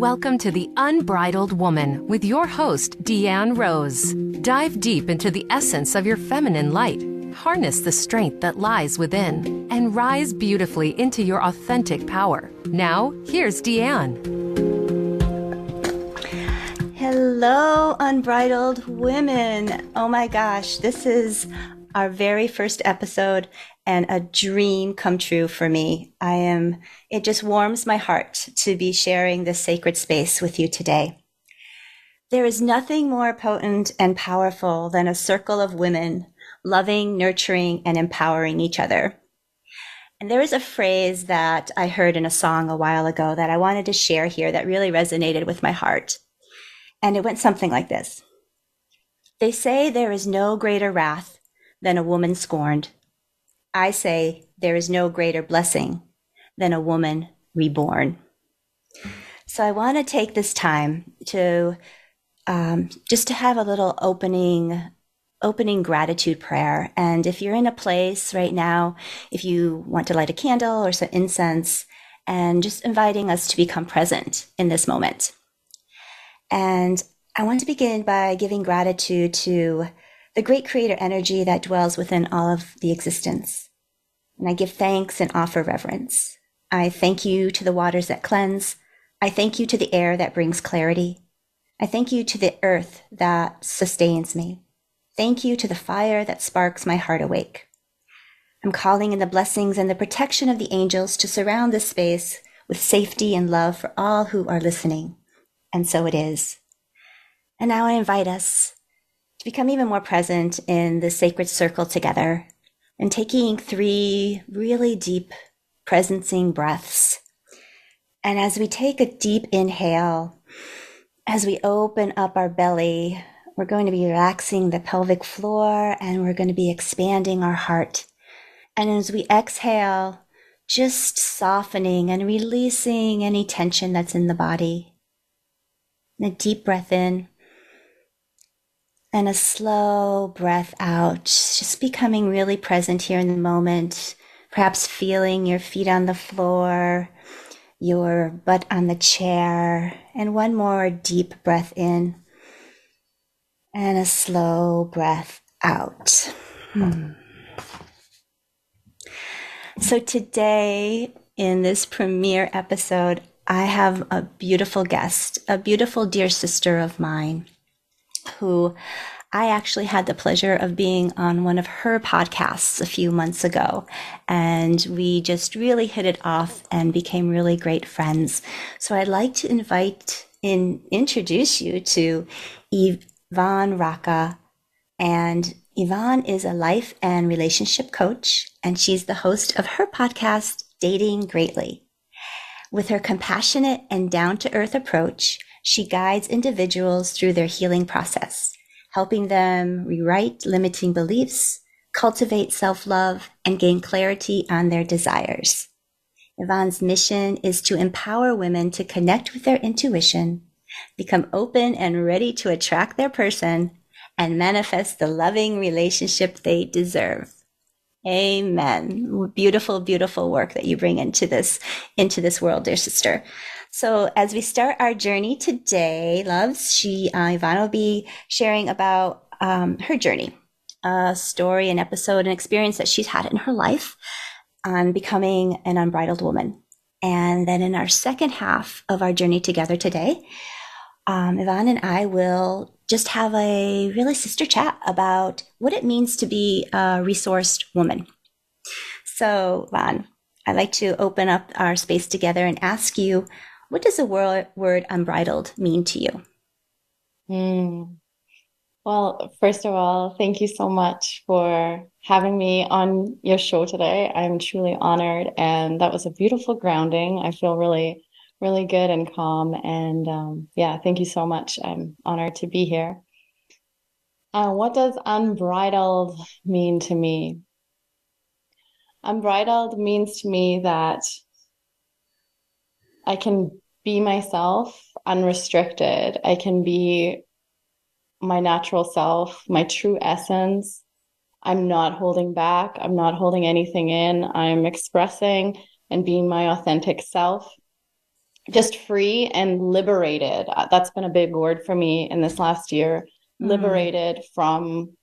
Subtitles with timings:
[0.00, 4.14] Welcome to The Unbridled Woman with your host, Deanne Rose.
[4.40, 9.68] Dive deep into the essence of your feminine light, harness the strength that lies within,
[9.70, 12.50] and rise beautifully into your authentic power.
[12.64, 14.16] Now, here's Deanne.
[16.96, 19.86] Hello, unbridled women.
[19.96, 21.46] Oh my gosh, this is
[21.94, 23.48] our very first episode
[23.90, 26.14] and a dream come true for me.
[26.20, 30.68] I am, it just warms my heart to be sharing this sacred space with you
[30.68, 31.18] today.
[32.30, 36.28] There is nothing more potent and powerful than a circle of women
[36.64, 39.18] loving, nurturing, and empowering each other.
[40.20, 43.50] And there is a phrase that I heard in a song a while ago that
[43.50, 46.18] I wanted to share here that really resonated with my heart.
[47.02, 48.22] And it went something like this.
[49.40, 51.40] They say there is no greater wrath
[51.82, 52.90] than a woman scorned.
[53.74, 56.02] I say there is no greater blessing
[56.58, 58.18] than a woman reborn.
[59.46, 61.76] So I want to take this time to
[62.46, 64.80] um, just to have a little opening
[65.42, 66.92] opening gratitude prayer.
[66.96, 68.96] And if you're in a place right now,
[69.30, 71.86] if you want to light a candle or some incense,
[72.26, 75.32] and just inviting us to become present in this moment.
[76.50, 77.02] And
[77.36, 79.86] I want to begin by giving gratitude to
[80.34, 83.68] the great creator energy that dwells within all of the existence.
[84.38, 86.38] And I give thanks and offer reverence.
[86.70, 88.76] I thank you to the waters that cleanse.
[89.20, 91.18] I thank you to the air that brings clarity.
[91.80, 94.62] I thank you to the earth that sustains me.
[95.16, 97.66] Thank you to the fire that sparks my heart awake.
[98.64, 102.40] I'm calling in the blessings and the protection of the angels to surround this space
[102.68, 105.16] with safety and love for all who are listening.
[105.72, 106.58] And so it is.
[107.58, 108.74] And now I invite us
[109.40, 112.46] to become even more present in the sacred circle together
[112.98, 115.32] and taking three really deep
[115.86, 117.18] presencing breaths.
[118.22, 120.38] And as we take a deep inhale,
[121.26, 123.24] as we open up our belly,
[123.56, 127.54] we're going to be relaxing the pelvic floor and we're going to be expanding our
[127.54, 128.06] heart.
[128.76, 130.20] And as we exhale,
[130.68, 134.94] just softening and releasing any tension that's in the body.
[136.18, 137.28] And a deep breath in
[139.12, 144.14] and a slow breath out, just becoming really present here in the moment,
[144.52, 147.08] perhaps feeling your feet on the floor,
[147.80, 152.14] your butt on the chair, and one more deep breath in
[153.74, 156.32] and a slow breath out.
[156.72, 157.12] Hmm.
[159.80, 166.78] So, today in this premiere episode, I have a beautiful guest, a beautiful dear sister
[166.78, 167.46] of mine
[168.28, 168.74] who
[169.32, 173.44] I actually had the pleasure of being on one of her podcasts a few months
[173.44, 173.86] ago.
[174.26, 178.42] And we just really hit it off and became really great friends.
[178.80, 182.26] So I'd like to invite in, introduce you to
[182.72, 184.38] Yvonne Raka.
[184.98, 190.64] And Yvonne is a life and relationship coach, and she's the host of her podcast,
[190.80, 191.84] Dating Greatly.
[192.72, 198.52] With her compassionate and down to earth approach, she guides individuals through their healing process,
[198.92, 201.60] helping them rewrite limiting beliefs,
[201.92, 205.68] cultivate self love, and gain clarity on their desires.
[206.38, 210.42] Yvonne's mission is to empower women to connect with their intuition,
[210.96, 213.70] become open and ready to attract their person,
[214.16, 217.32] and manifest the loving relationship they deserve.
[218.06, 219.30] Amen.
[219.34, 221.60] Beautiful, beautiful work that you bring into this,
[221.98, 223.22] into this world, dear sister.
[223.70, 229.26] So as we start our journey today, loves, she, uh, Ivana will be sharing about
[229.40, 230.36] um, her journey,
[230.84, 233.96] a story, an episode, an experience that she's had in her life
[234.66, 236.62] on becoming an unbridled woman.
[237.00, 240.26] And then in our second half of our journey together today,
[241.06, 246.16] um, Yvonne and I will just have a really sister chat about what it means
[246.16, 248.08] to be a resourced woman.
[249.04, 250.08] So, Yvonne,
[250.46, 253.26] I'd like to open up our space together and ask you
[253.70, 256.22] what does the word, unbridled mean to you?
[257.30, 257.96] Mm.
[258.84, 264.10] Well, first of all, thank you so much for having me on your show today.
[264.12, 265.28] I'm truly honored.
[265.38, 267.20] And that was a beautiful grounding.
[267.20, 268.04] I feel really,
[268.40, 269.54] really good and calm.
[269.54, 271.58] And um, yeah, thank you so much.
[271.62, 273.00] I'm honored to be here.
[274.34, 277.40] Uh, what does unbridled mean to me?
[279.04, 281.02] Unbridled means to me that
[283.10, 286.20] I can be myself unrestricted.
[286.22, 287.24] I can be
[288.22, 290.84] my natural self, my true essence.
[291.42, 292.76] I'm not holding back.
[292.80, 294.22] I'm not holding anything in.
[294.22, 295.60] I'm expressing
[295.90, 297.52] and being my authentic self.
[298.52, 300.46] just free and liberated.
[300.48, 303.08] Uh, that's been a big word for me in this last year.
[303.42, 303.48] Mm.
[303.48, 304.96] Liberated from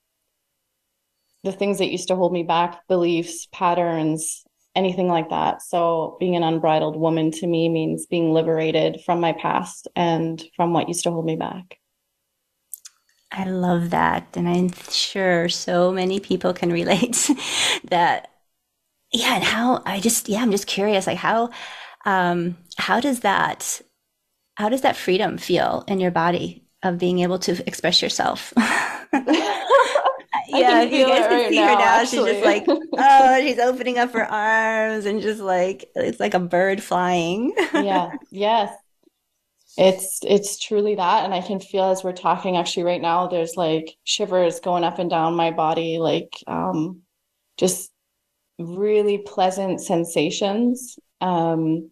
[1.44, 4.47] the things that used to hold me back, beliefs, patterns,
[4.78, 5.62] anything like that.
[5.62, 10.72] So being an unbridled woman to me means being liberated from my past and from
[10.72, 11.80] what used to hold me back.
[13.32, 14.28] I love that.
[14.38, 17.30] And I'm sure so many people can relate
[17.86, 18.32] that.
[19.12, 19.36] Yeah.
[19.36, 21.50] And how I just, yeah, I'm just curious, like how,
[22.06, 23.82] um, how does that,
[24.56, 28.54] how does that freedom feel in your body of being able to express yourself?
[30.50, 34.26] yeah, you guys can see her now, she's just like, oh, she's opening up her
[34.26, 37.54] arms and just like it's like a bird flying.
[37.74, 38.12] yeah.
[38.32, 38.74] Yes.
[39.78, 41.24] It's it's truly that.
[41.24, 44.98] And I can feel as we're talking actually right now, there's like shivers going up
[44.98, 47.02] and down my body, like um
[47.58, 47.92] just
[48.58, 50.98] really pleasant sensations.
[51.22, 51.92] Um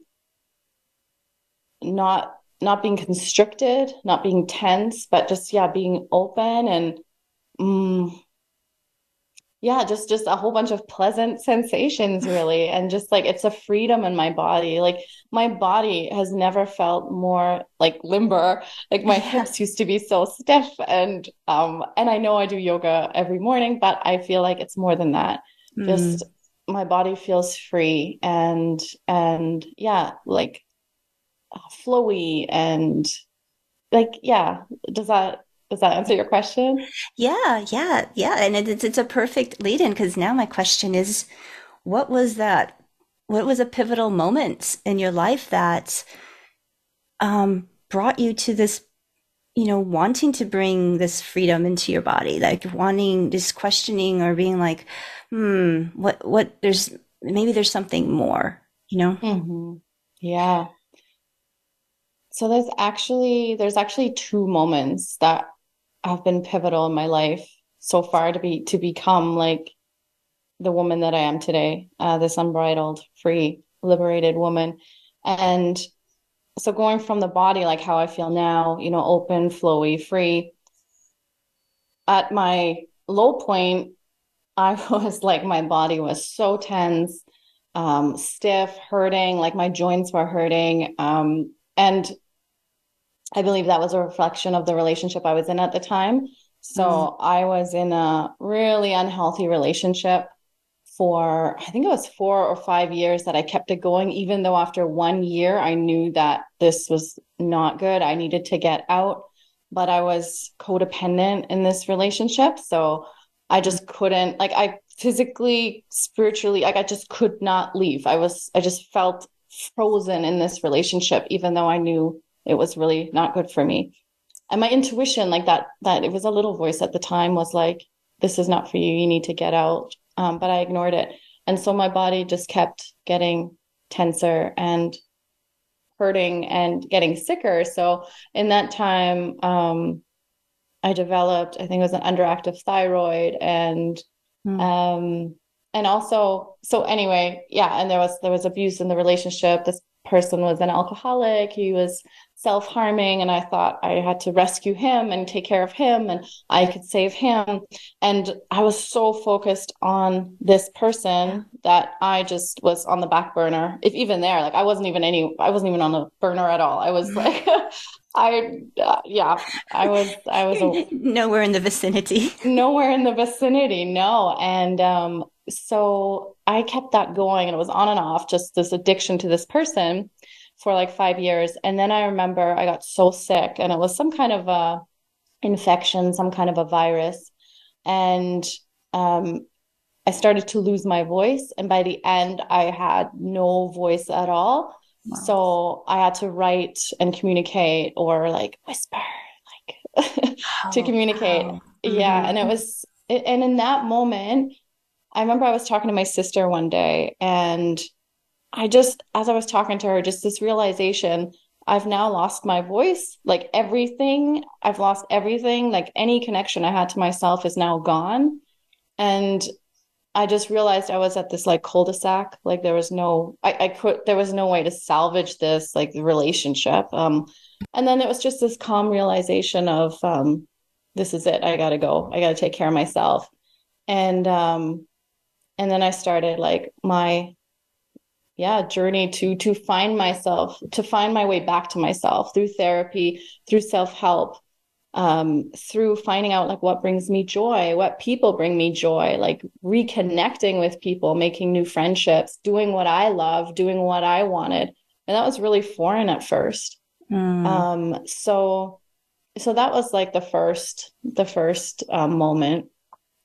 [1.84, 7.00] not not being constricted, not being tense, but just yeah, being open and
[7.60, 8.20] mm,
[9.66, 12.68] yeah just just a whole bunch of pleasant sensations really.
[12.68, 14.80] And just like it's a freedom in my body.
[14.80, 14.98] Like
[15.32, 18.62] my body has never felt more like limber.
[18.92, 22.58] Like my hips used to be so stiff and um and i know i do
[22.58, 25.42] yoga every morning but i feel like it's more than that.
[25.78, 25.88] Mm.
[25.88, 26.24] just
[26.68, 30.64] my body feels free and and yeah like
[31.52, 33.08] uh, flowy and
[33.92, 34.64] like yeah.
[34.92, 35.45] Does that
[35.76, 36.86] does that answer your question?
[37.18, 38.38] Yeah, yeah, yeah.
[38.40, 41.26] And it's it's a perfect lead in because now my question is,
[41.84, 42.80] what was that?
[43.28, 46.06] What was a pivotal moment in your life that
[47.20, 48.84] um, brought you to this?
[49.56, 54.34] You know, wanting to bring this freedom into your body, like wanting, this questioning or
[54.36, 54.86] being like,
[55.30, 56.58] hmm, what, what?
[56.62, 58.62] There's maybe there's something more.
[58.90, 59.18] You know?
[59.22, 59.74] Mm-hmm.
[60.22, 60.68] Yeah.
[62.36, 65.46] So there's actually there's actually two moments that
[66.06, 67.48] have been pivotal in my life
[67.80, 69.72] so far to be to become like
[70.60, 74.78] the woman that I am today, uh, this unbridled, free, liberated woman.
[75.24, 75.78] And
[76.58, 80.54] so going from the body, like how I feel now, you know, open, flowy, free.
[82.08, 83.94] At my low point,
[84.56, 87.24] I was like, my body was so tense,
[87.74, 90.96] um, stiff, hurting, like my joints were hurting.
[90.98, 92.10] Um, and
[93.36, 96.28] I believe that was a reflection of the relationship I was in at the time.
[96.62, 97.24] So mm-hmm.
[97.24, 100.28] I was in a really unhealthy relationship
[100.98, 104.44] for, I think it was four or five years that I kept it going, even
[104.44, 108.02] though after one year I knew that this was not good.
[108.02, 109.24] I needed to get out,
[109.72, 112.58] but I was codependent in this relationship.
[112.58, 113.06] So
[113.50, 118.08] I just couldn't, like, I physically, spiritually, like, I just could not leave.
[118.08, 119.28] I was, I just felt
[119.76, 123.98] frozen in this relationship, even though I knew it was really not good for me.
[124.52, 127.54] And my intuition like that that it was a little voice at the time was
[127.54, 127.84] like
[128.22, 128.94] this is not for you.
[128.94, 129.96] You need to get out.
[130.18, 131.10] Um, but i ignored it.
[131.46, 133.58] And so my body just kept getting
[133.90, 134.96] tenser and
[136.00, 137.64] hurting and getting sicker.
[137.66, 140.02] So in that time um,
[140.84, 144.02] i developed i think it was an underactive thyroid and
[144.46, 144.62] mm.
[144.62, 145.36] um,
[145.74, 149.66] and also so anyway yeah and there was there was abuse in the relationship.
[149.66, 152.04] This person was an alcoholic he was
[152.46, 153.22] self harming.
[153.22, 156.68] And I thought I had to rescue him and take care of him and I
[156.68, 157.62] could save him.
[158.02, 163.34] And I was so focused on this person that I just was on the back
[163.34, 163.80] burner.
[163.82, 166.62] If even there, like I wasn't even any, I wasn't even on the burner at
[166.62, 166.80] all.
[166.80, 167.16] I was mm.
[167.16, 167.48] like,
[168.16, 169.38] I, uh, yeah,
[169.72, 172.34] I was, I was a, nowhere in the vicinity.
[172.46, 173.86] nowhere in the vicinity.
[173.86, 174.36] No.
[174.40, 178.72] And, um, so I kept that going and it was on and off, just this
[178.72, 180.10] addiction to this person
[180.58, 181.58] for like five years.
[181.64, 184.82] And then I remember I got so sick and it was some kind of a
[185.42, 187.32] infection, some kind of a virus.
[187.86, 188.44] And
[188.94, 189.46] um,
[190.08, 191.54] I started to lose my voice.
[191.58, 194.76] And by the end, I had no voice at all.
[195.06, 195.20] Wow.
[195.24, 198.98] So I had to write and communicate or like whisper,
[199.96, 200.38] like
[200.72, 201.46] to communicate.
[201.46, 201.62] Wow.
[201.84, 202.20] Yeah.
[202.20, 202.30] Mm-hmm.
[202.30, 204.54] And it was, and in that moment,
[205.14, 207.80] I remember I was talking to my sister one day and
[208.52, 211.32] I just, as I was talking to her, just this realization
[211.68, 213.18] I've now lost my voice.
[213.26, 215.72] Like everything, I've lost everything.
[215.72, 218.40] Like any connection I had to myself is now gone.
[218.98, 219.42] And
[220.16, 222.38] I just realized I was at this like cul-de-sac.
[222.44, 225.92] Like there was no, I, I could, there was no way to salvage this like
[225.94, 226.86] relationship.
[226.94, 227.26] Um,
[227.74, 230.48] and then it was just this calm realization of, um,
[230.96, 231.44] this is it.
[231.44, 232.10] I gotta go.
[232.14, 233.28] I gotta take care of myself.
[233.88, 234.88] And, um,
[235.58, 237.36] and then I started like my
[238.38, 243.22] yeah journey to to find myself to find my way back to myself through therapy
[243.48, 244.38] through self-help
[244.96, 249.46] um, through finding out like what brings me joy what people bring me joy like
[249.64, 254.70] reconnecting with people making new friendships doing what i love doing what i wanted
[255.08, 256.80] and that was really foreign at first
[257.12, 257.46] mm.
[257.46, 258.80] um, so
[259.38, 262.68] so that was like the first the first um, moment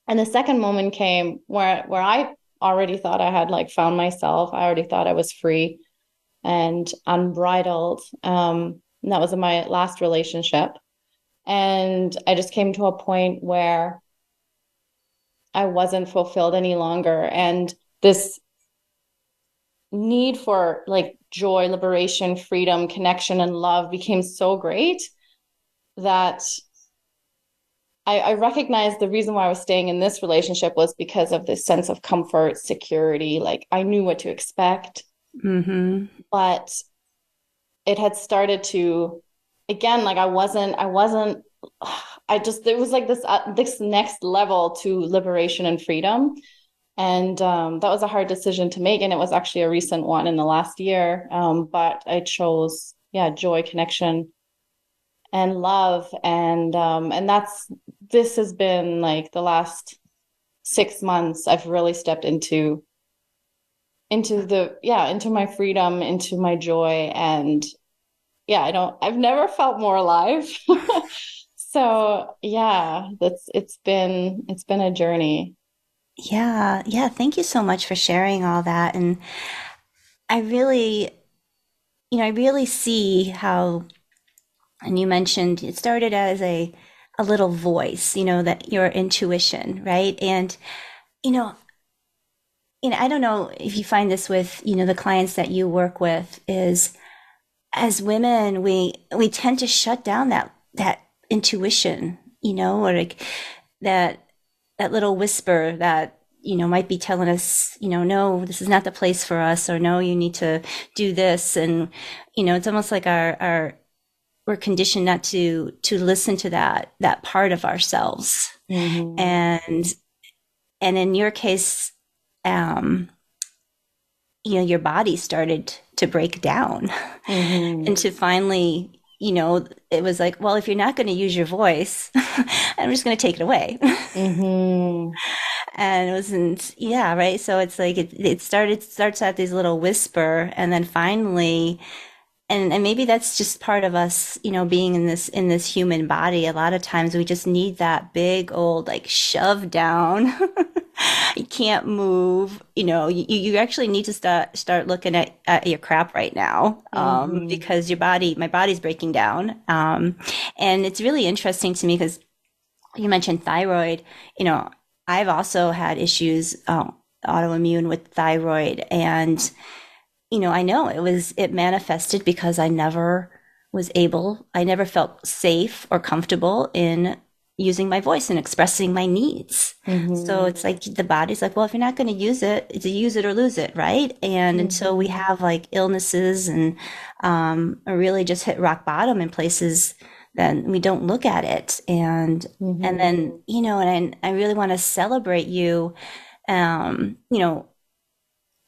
[0.07, 4.51] and the second moment came where where i already thought I had like found myself.
[4.53, 5.79] I already thought I was free
[6.43, 8.01] and unbridled.
[8.23, 10.71] Um, and that was in my last relationship.
[11.45, 14.01] And I just came to a point where
[15.53, 17.23] I wasn't fulfilled any longer.
[17.23, 18.39] And this
[19.91, 25.01] need for like joy, liberation, freedom, connection, and love became so great
[25.97, 26.41] that
[28.05, 31.45] I, I recognized the reason why I was staying in this relationship was because of
[31.45, 33.39] this sense of comfort, security.
[33.39, 35.03] Like I knew what to expect.
[35.43, 36.05] Mm-hmm.
[36.31, 36.71] But
[37.85, 39.21] it had started to,
[39.71, 41.43] again, like I wasn't, I wasn't,
[42.29, 46.35] I just, there was like this, uh, this next level to liberation and freedom.
[46.97, 49.01] And um, that was a hard decision to make.
[49.01, 51.27] And it was actually a recent one in the last year.
[51.31, 54.31] Um, but I chose, yeah, joy, connection,
[55.33, 57.71] and love and um and that's
[58.11, 59.97] this has been like the last
[60.63, 62.83] six months i've really stepped into
[64.09, 67.63] into the yeah into my freedom into my joy and
[68.51, 70.45] yeah i don't i've never felt more alive.
[71.73, 75.55] So yeah that's it's been it's been a journey.
[76.17, 78.93] Yeah yeah thank you so much for sharing all that.
[78.93, 79.19] And
[80.29, 81.11] i really
[82.11, 83.85] you know i really see how
[84.81, 86.73] and you mentioned it started as a
[87.19, 90.17] a little voice you know that your intuition right?
[90.21, 90.55] And
[91.23, 91.55] you know
[92.81, 95.51] you know i don't know if you find this with you know the clients that
[95.51, 96.97] you work with is
[97.73, 100.99] as women we we tend to shut down that that
[101.29, 103.21] intuition you know or like
[103.81, 104.19] that
[104.77, 108.67] that little whisper that you know might be telling us you know no this is
[108.67, 110.61] not the place for us or no you need to
[110.95, 111.89] do this and
[112.35, 113.73] you know it's almost like our our
[114.47, 119.19] we're conditioned not to to listen to that that part of ourselves mm-hmm.
[119.19, 119.93] and
[120.81, 121.91] and in your case
[122.43, 123.09] um
[124.43, 126.89] you know your body started to break down.
[127.27, 127.87] Mm-hmm.
[127.87, 131.35] and to finally you know it was like well if you're not going to use
[131.35, 133.77] your voice i'm just going to take it away.
[133.81, 135.13] Mm-hmm.
[135.75, 137.39] and it wasn't yeah right?
[137.39, 141.79] So it's like it, it started starts at this little whisper and then finally
[142.49, 145.65] and and maybe that's just part of us you know being in this in this
[145.65, 146.47] human body.
[146.47, 150.33] A lot of times we just need that big old like shove down
[151.35, 155.67] you can't move you know you, you actually need to start start looking at, at
[155.67, 157.47] your crap right now um, mm-hmm.
[157.47, 160.15] because your body my body's breaking down um,
[160.57, 162.19] and it's really interesting to me because
[162.95, 164.03] you mentioned thyroid
[164.37, 164.69] you know
[165.07, 166.89] i've also had issues uh,
[167.25, 169.51] autoimmune with thyroid and
[170.31, 173.29] you know, I know it was, it manifested because I never
[173.73, 177.17] was able, I never felt safe or comfortable in
[177.57, 179.75] using my voice and expressing my needs.
[179.85, 180.15] Mm-hmm.
[180.25, 182.85] So it's like the body's like, well, if you're not going to use it, it's
[182.85, 184.17] use it or lose it, right?
[184.23, 184.65] And mm-hmm.
[184.65, 186.77] until we have like illnesses and
[187.23, 189.95] um, really just hit rock bottom in places,
[190.33, 191.81] then we don't look at it.
[191.87, 192.83] And mm-hmm.
[192.83, 195.93] and then you know, and I, I really want to celebrate you.
[196.47, 197.67] Um, you know,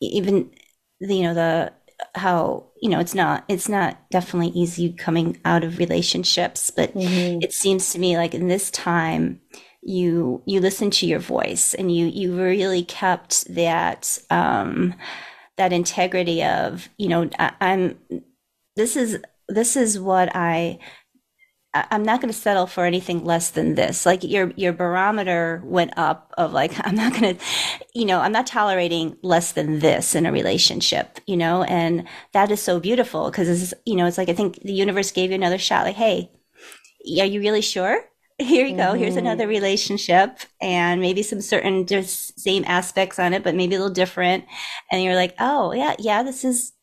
[0.02, 0.52] even
[1.00, 1.74] the, you know the
[2.16, 7.42] how you know it's not it's not definitely easy coming out of relationships but mm-hmm.
[7.42, 9.40] it seems to me like in this time
[9.82, 14.94] you you listen to your voice and you you really kept that um
[15.56, 17.98] that integrity of you know I, i'm
[18.76, 20.78] this is this is what i
[21.74, 24.06] I'm not going to settle for anything less than this.
[24.06, 27.44] Like your your barometer went up of like I'm not going to,
[27.96, 32.52] you know, I'm not tolerating less than this in a relationship, you know, and that
[32.52, 35.36] is so beautiful because it's you know it's like I think the universe gave you
[35.36, 35.86] another shot.
[35.86, 36.32] Like, hey,
[37.20, 38.06] are you really sure?
[38.40, 38.84] Here you go.
[38.84, 39.00] Mm-hmm.
[39.00, 43.80] Here's another relationship, and maybe some certain just same aspects on it, but maybe a
[43.80, 44.46] little different.
[44.92, 46.74] And you're like, oh yeah, yeah, this is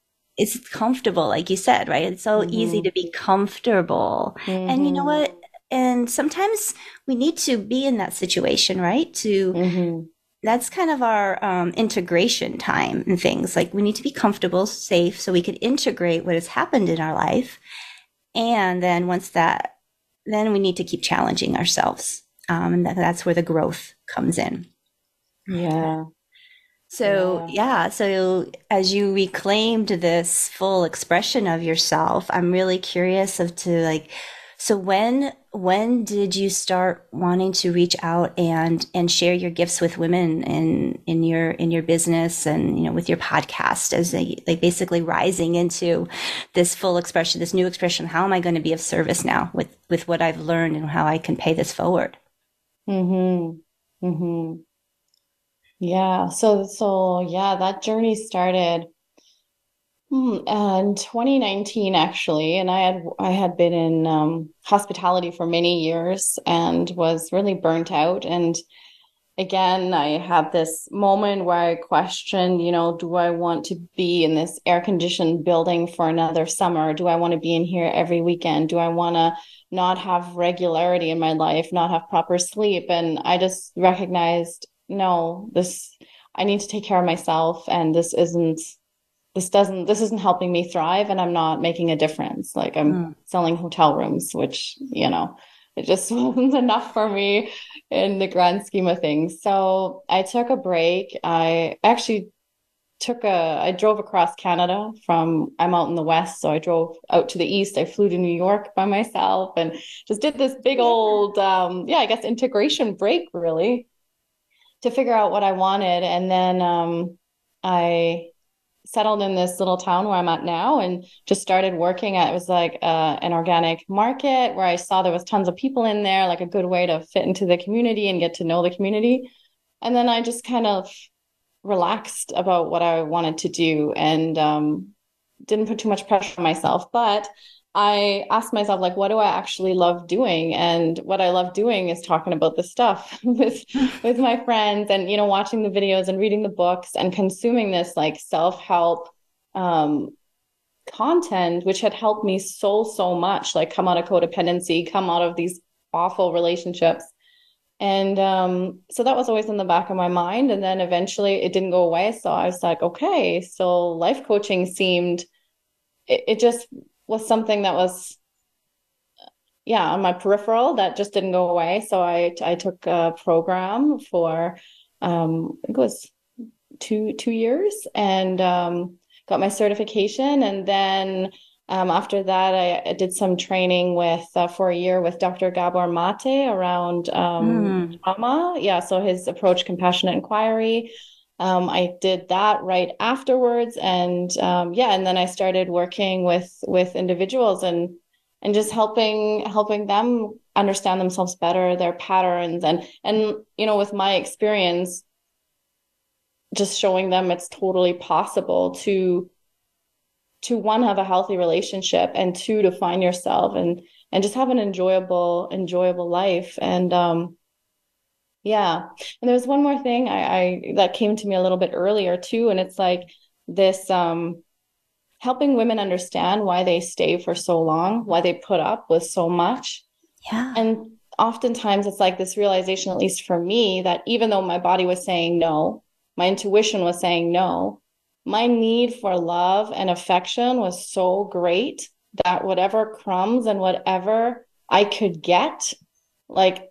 [0.40, 2.10] it's comfortable, like you said, right?
[2.10, 2.54] It's so mm-hmm.
[2.54, 4.36] easy to be comfortable.
[4.46, 4.70] Mm-hmm.
[4.70, 5.36] And you know what?
[5.70, 6.74] And sometimes
[7.06, 9.12] we need to be in that situation, right?
[9.14, 10.00] To mm-hmm.
[10.42, 13.54] that's kind of our um, integration time and things.
[13.54, 17.00] Like we need to be comfortable, safe, so we can integrate what has happened in
[17.00, 17.60] our life.
[18.34, 19.76] And then once that,
[20.24, 22.22] then we need to keep challenging ourselves.
[22.48, 24.66] Um, and that's where the growth comes in.
[25.46, 26.04] Yeah.
[26.90, 27.84] So, yeah.
[27.84, 27.88] yeah.
[27.88, 34.10] so as you reclaimed this full expression of yourself, I'm really curious of to like
[34.56, 39.80] so when when did you start wanting to reach out and and share your gifts
[39.80, 44.10] with women in in your in your business and you know with your podcast as
[44.10, 46.08] they like basically rising into
[46.54, 48.04] this full expression, this new expression?
[48.06, 50.90] How am I going to be of service now with with what I've learned and
[50.90, 52.18] how I can pay this forward?
[52.86, 53.50] Hmm.
[54.02, 54.54] Hmm.
[55.80, 56.28] Yeah.
[56.28, 58.84] So, so yeah, that journey started
[60.10, 65.82] hmm, in 2019 actually, and I had I had been in um, hospitality for many
[65.84, 68.26] years and was really burnt out.
[68.26, 68.56] And
[69.38, 74.22] again, I had this moment where I questioned, you know, do I want to be
[74.22, 76.92] in this air conditioned building for another summer?
[76.92, 78.68] Do I want to be in here every weekend?
[78.68, 79.34] Do I want to
[79.70, 82.86] not have regularity in my life, not have proper sleep?
[82.90, 85.96] And I just recognized no, this,
[86.34, 88.60] I need to take care of myself and this isn't,
[89.34, 92.56] this doesn't, this isn't helping me thrive and I'm not making a difference.
[92.56, 93.14] Like I'm mm.
[93.26, 95.36] selling hotel rooms, which, you know,
[95.76, 97.52] it just wasn't enough for me
[97.90, 99.40] in the grand scheme of things.
[99.42, 101.18] So I took a break.
[101.22, 102.32] I actually
[103.00, 106.96] took a I drove across Canada from I'm out in the west so I drove
[107.10, 109.72] out to the east I flew to New York by myself and
[110.06, 113.88] just did this big old um yeah I guess integration break really
[114.82, 116.02] to figure out what I wanted.
[116.02, 117.18] And then um,
[117.62, 118.28] I
[118.86, 122.32] settled in this little town where I'm at now and just started working at it
[122.32, 126.02] was like uh, an organic market where I saw there was tons of people in
[126.02, 128.74] there, like a good way to fit into the community and get to know the
[128.74, 129.30] community.
[129.82, 130.90] And then I just kind of
[131.62, 134.88] relaxed about what I wanted to do and um,
[135.44, 136.90] didn't put too much pressure on myself.
[136.92, 137.28] But
[137.74, 140.54] I asked myself, like, what do I actually love doing?
[140.54, 143.64] And what I love doing is talking about this stuff with
[144.02, 147.70] with my friends and you know, watching the videos and reading the books and consuming
[147.70, 149.08] this like self-help
[149.54, 150.10] um
[150.90, 155.22] content, which had helped me so, so much, like come out of codependency, come out
[155.22, 155.60] of these
[155.92, 157.04] awful relationships.
[157.78, 160.50] And um, so that was always in the back of my mind.
[160.50, 162.12] And then eventually it didn't go away.
[162.12, 165.24] So I was like, okay, so life coaching seemed
[166.06, 166.66] it, it just
[167.10, 168.16] was something that was
[169.64, 173.98] yeah on my peripheral that just didn't go away so i i took a program
[173.98, 174.56] for
[175.02, 176.10] um i think it was
[176.78, 178.96] two two years and um
[179.28, 181.30] got my certification and then
[181.70, 185.52] um, after that, I, I, did some training with uh, for a year with Dr.
[185.52, 188.02] Gabor Mate around um, mm.
[188.02, 188.56] trauma.
[188.58, 190.90] Yeah, so his approach, compassionate inquiry.
[191.40, 196.52] Um, I did that right afterwards, and um, yeah, and then I started working with
[196.66, 197.96] with individuals and
[198.42, 203.94] and just helping helping them understand themselves better, their patterns, and and you know, with
[203.94, 205.02] my experience,
[206.54, 209.30] just showing them it's totally possible to
[210.42, 213.80] to one have a healthy relationship and two to find yourself and
[214.12, 216.58] and just have an enjoyable enjoyable life.
[216.60, 217.36] And um
[218.42, 218.88] yeah.
[219.20, 221.72] And there was one more thing I, I that came to me a little bit
[221.74, 222.48] earlier too.
[222.48, 223.02] And it's like
[223.48, 224.42] this um
[225.18, 229.28] helping women understand why they stay for so long, why they put up with so
[229.28, 229.84] much.
[230.32, 230.54] Yeah.
[230.56, 234.86] And oftentimes it's like this realization, at least for me, that even though my body
[234.86, 235.82] was saying no,
[236.16, 237.82] my intuition was saying no,
[238.24, 241.90] my need for love and affection was so great
[242.24, 245.74] that whatever crumbs and whatever I could get,
[246.28, 246.69] like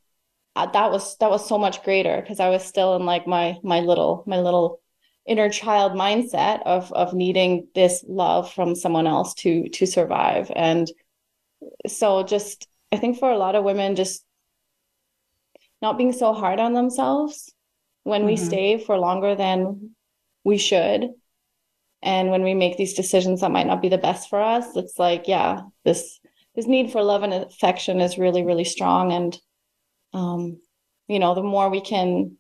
[0.56, 3.58] uh, that was that was so much greater because I was still in like my
[3.64, 4.82] my little my little
[5.26, 10.52] inner child mindset of of needing this love from someone else to to survive.
[10.56, 10.90] And
[11.88, 14.26] so just I think for a lot of women just
[15.82, 17.54] not being so hard on themselves
[18.04, 18.28] when mm-hmm.
[18.30, 19.92] we stay for longer than
[20.44, 21.10] we should.
[22.02, 24.98] And when we make these decisions that might not be the best for us it's
[24.98, 26.20] like yeah this
[26.56, 29.14] this need for love and affection is really really strong.
[29.14, 29.38] And
[30.14, 30.60] um,
[31.08, 32.38] you know, the more we can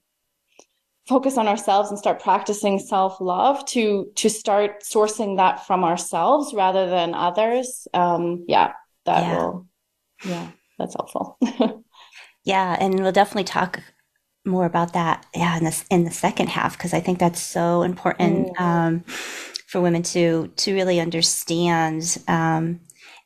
[1.09, 6.87] focus on ourselves and start practicing self-love to to start sourcing that from ourselves rather
[6.87, 8.73] than others um yeah
[9.05, 9.35] that yeah.
[9.35, 9.67] will
[10.23, 11.39] yeah that's helpful
[12.45, 13.81] yeah and we'll definitely talk
[14.45, 17.81] more about that yeah in the in the second half because i think that's so
[17.81, 18.61] important mm.
[18.61, 18.99] um
[19.67, 22.79] for women to to really understand um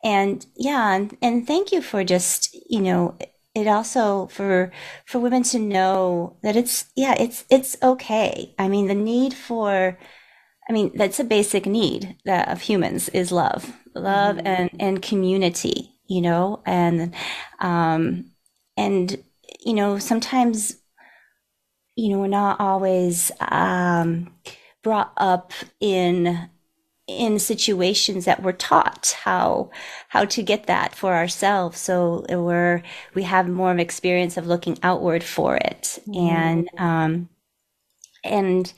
[0.05, 3.13] and yeah and, and thank you for just you know
[3.55, 4.71] it also for
[5.05, 9.97] for women to know that it's yeah it's it's okay i mean the need for
[10.69, 14.47] i mean that's a basic need that of humans is love love mm-hmm.
[14.47, 17.13] and and community you know and
[17.59, 18.25] um
[18.75, 19.23] and
[19.63, 20.77] you know sometimes
[21.95, 24.33] you know, we're not always um,
[24.81, 26.49] brought up in
[27.19, 29.69] in situations that we're taught how
[30.09, 32.81] how to get that for ourselves so we're
[33.13, 36.13] we have more of experience of looking outward for it mm-hmm.
[36.13, 37.29] and um
[38.23, 38.73] and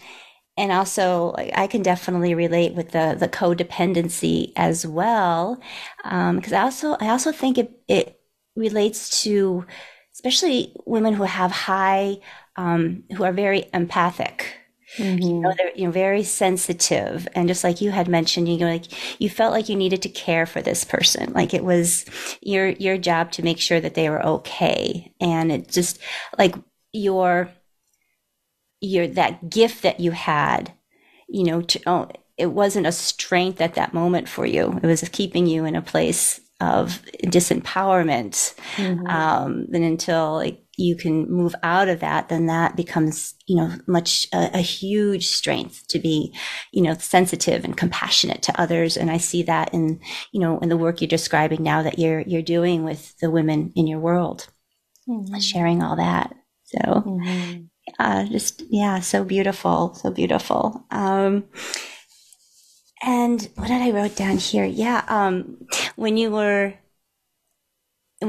[0.58, 5.62] and also I can definitely relate with the the codependency as well
[6.04, 8.20] because um, I also I also think it it
[8.56, 9.66] relates to
[10.14, 12.18] especially women who have high
[12.56, 14.56] um, who are very empathic
[14.98, 15.22] Mm-hmm.
[15.22, 18.68] You know, they're you know very sensitive, and just like you had mentioned, you know,
[18.68, 22.06] like you felt like you needed to care for this person, like it was
[22.42, 26.00] your your job to make sure that they were okay, and it just
[26.38, 26.56] like
[26.94, 27.50] your
[28.80, 30.72] your that gift that you had,
[31.28, 35.08] you know, to oh, it wasn't a strength at that moment for you; it was
[35.10, 39.08] keeping you in a place of disempowerment, mm-hmm.
[39.08, 43.72] um, and until like you can move out of that, then that becomes, you know,
[43.88, 46.34] much a, a, huge strength to be,
[46.72, 48.98] you know, sensitive and compassionate to others.
[48.98, 50.00] And I see that in,
[50.32, 53.72] you know, in the work you're describing now that you're you're doing with the women
[53.76, 54.48] in your world,
[55.08, 55.40] mm-hmm.
[55.40, 56.36] sharing all that.
[56.66, 57.64] So, mm-hmm.
[58.00, 60.86] uh, just yeah, so beautiful, so beautiful.
[60.92, 61.46] Um,
[63.04, 64.66] and what did I wrote down here?
[64.66, 66.74] Yeah, um, when you were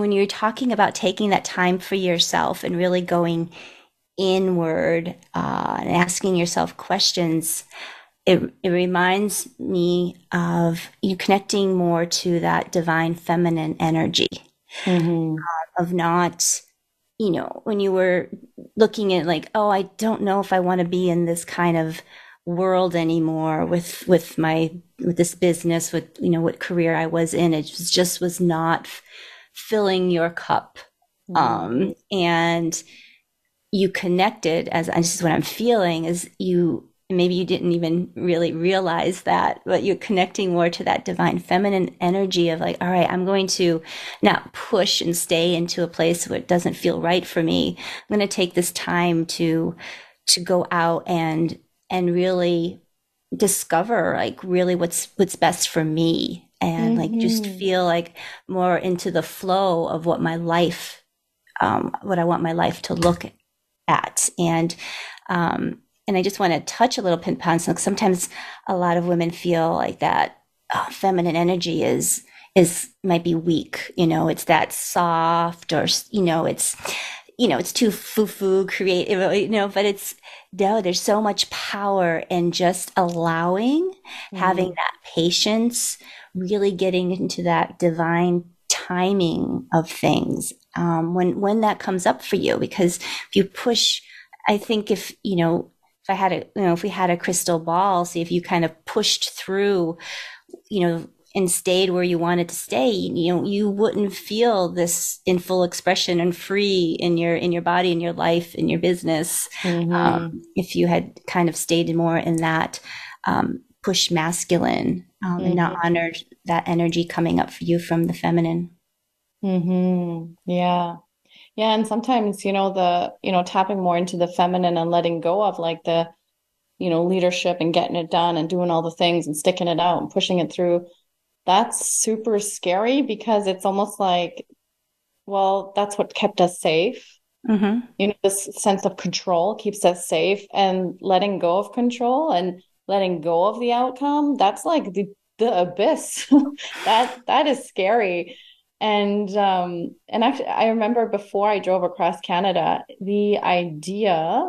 [0.00, 3.50] when you're talking about taking that time for yourself and really going
[4.16, 7.64] inward uh, and asking yourself questions,
[8.24, 14.28] it, it reminds me of you connecting more to that divine feminine energy
[14.84, 15.36] mm-hmm.
[15.36, 16.60] uh, of not,
[17.18, 18.28] you know, when you were
[18.76, 21.76] looking at like, oh, I don't know if I want to be in this kind
[21.76, 22.00] of
[22.46, 27.34] world anymore with with my with this business with you know what career I was
[27.34, 28.86] in it just, just was not
[29.56, 30.78] filling your cup.
[31.28, 31.36] Mm-hmm.
[31.36, 32.82] Um, and
[33.72, 38.52] you connected as this is what I'm feeling is you maybe you didn't even really
[38.52, 43.08] realize that, but you're connecting more to that divine feminine energy of like, all right,
[43.08, 43.80] I'm going to
[44.22, 47.76] not push and stay into a place where it doesn't feel right for me.
[47.78, 49.76] I'm going to take this time to,
[50.28, 51.56] to go out and,
[51.90, 52.80] and really
[53.36, 57.00] discover like really what's, what's best for me and mm-hmm.
[57.00, 57.58] like just mm-hmm.
[57.58, 58.16] feel like
[58.48, 61.02] more into the flow of what my life,
[61.60, 63.24] um, what I want my life to look
[63.88, 64.28] at.
[64.38, 64.74] And,
[65.28, 67.58] um, and I just want to touch a little pin upon.
[67.58, 68.28] Sometimes
[68.68, 70.38] a lot of women feel like that
[70.74, 73.92] oh, feminine energy is, is might be weak.
[73.96, 76.76] You know, it's that soft or, you know, it's,
[77.38, 80.14] you know, it's too foo-foo creative, you know, but it's,
[80.58, 84.36] no, there's so much power in just allowing, mm-hmm.
[84.36, 85.98] having that patience,
[86.34, 92.36] really getting into that divine timing of things um, when when that comes up for
[92.36, 92.56] you.
[92.58, 94.00] Because if you push,
[94.48, 95.70] I think if you know
[96.02, 98.40] if I had a you know if we had a crystal ball, see if you
[98.40, 99.98] kind of pushed through,
[100.70, 101.08] you know.
[101.36, 105.64] And stayed where you wanted to stay, you know, you wouldn't feel this in full
[105.64, 109.50] expression and free in your in your body, in your life, in your business.
[109.60, 109.92] Mm-hmm.
[109.92, 112.80] Um, if you had kind of stayed more in that
[113.24, 115.46] um, push masculine um, mm-hmm.
[115.46, 115.86] and not mm-hmm.
[115.86, 116.12] honor
[116.46, 118.70] that energy coming up for you from the feminine.
[119.42, 120.32] Hmm.
[120.46, 120.96] Yeah.
[121.54, 121.74] Yeah.
[121.74, 125.42] And sometimes, you know, the, you know, tapping more into the feminine and letting go
[125.42, 126.08] of like the,
[126.78, 129.80] you know, leadership and getting it done and doing all the things and sticking it
[129.80, 130.86] out and pushing it through.
[131.46, 134.46] That's super scary because it's almost like,
[135.26, 137.18] well, that's what kept us safe.
[137.48, 137.86] Mm-hmm.
[137.98, 142.60] You know, this sense of control keeps us safe and letting go of control and
[142.88, 145.06] letting go of the outcome that's like the
[145.38, 146.32] the abyss
[146.84, 148.38] that that is scary
[148.80, 154.44] and um and actually i remember before i drove across canada the idea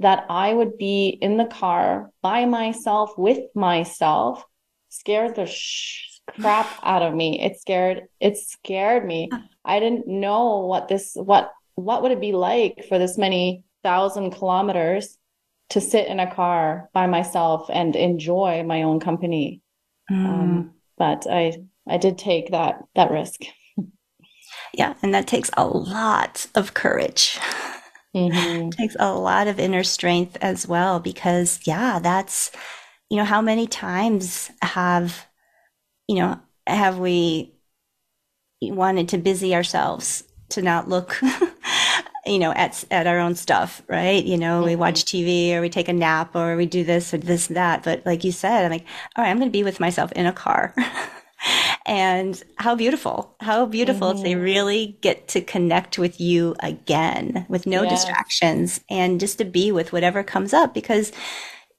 [0.00, 4.44] that i would be in the car by myself with myself
[4.88, 9.30] scared the sh- crap out of me it scared it scared me
[9.64, 14.30] i didn't know what this what what would it be like for this many thousand
[14.30, 15.18] kilometers
[15.70, 19.60] to sit in a car by myself and enjoy my own company.
[20.10, 20.26] Mm.
[20.26, 23.40] Um, but I I did take that that risk.
[24.72, 27.38] Yeah, and that takes a lot of courage.
[28.14, 28.70] Mm-hmm.
[28.70, 32.50] takes a lot of inner strength as well because yeah, that's
[33.10, 35.26] you know how many times have
[36.08, 37.52] you know have we
[38.62, 41.20] wanted to busy ourselves to not look
[42.26, 44.24] you know, at, at our own stuff, right?
[44.24, 44.68] You know, mm-hmm.
[44.68, 47.56] we watch TV or we take a nap or we do this or this and
[47.56, 47.82] that.
[47.82, 48.86] But like you said, I'm like,
[49.16, 50.74] all right, I'm going to be with myself in a car.
[51.86, 54.24] And how beautiful, how beautiful mm-hmm.
[54.24, 57.92] to really get to connect with you again with no yes.
[57.92, 61.12] distractions and just to be with whatever comes up because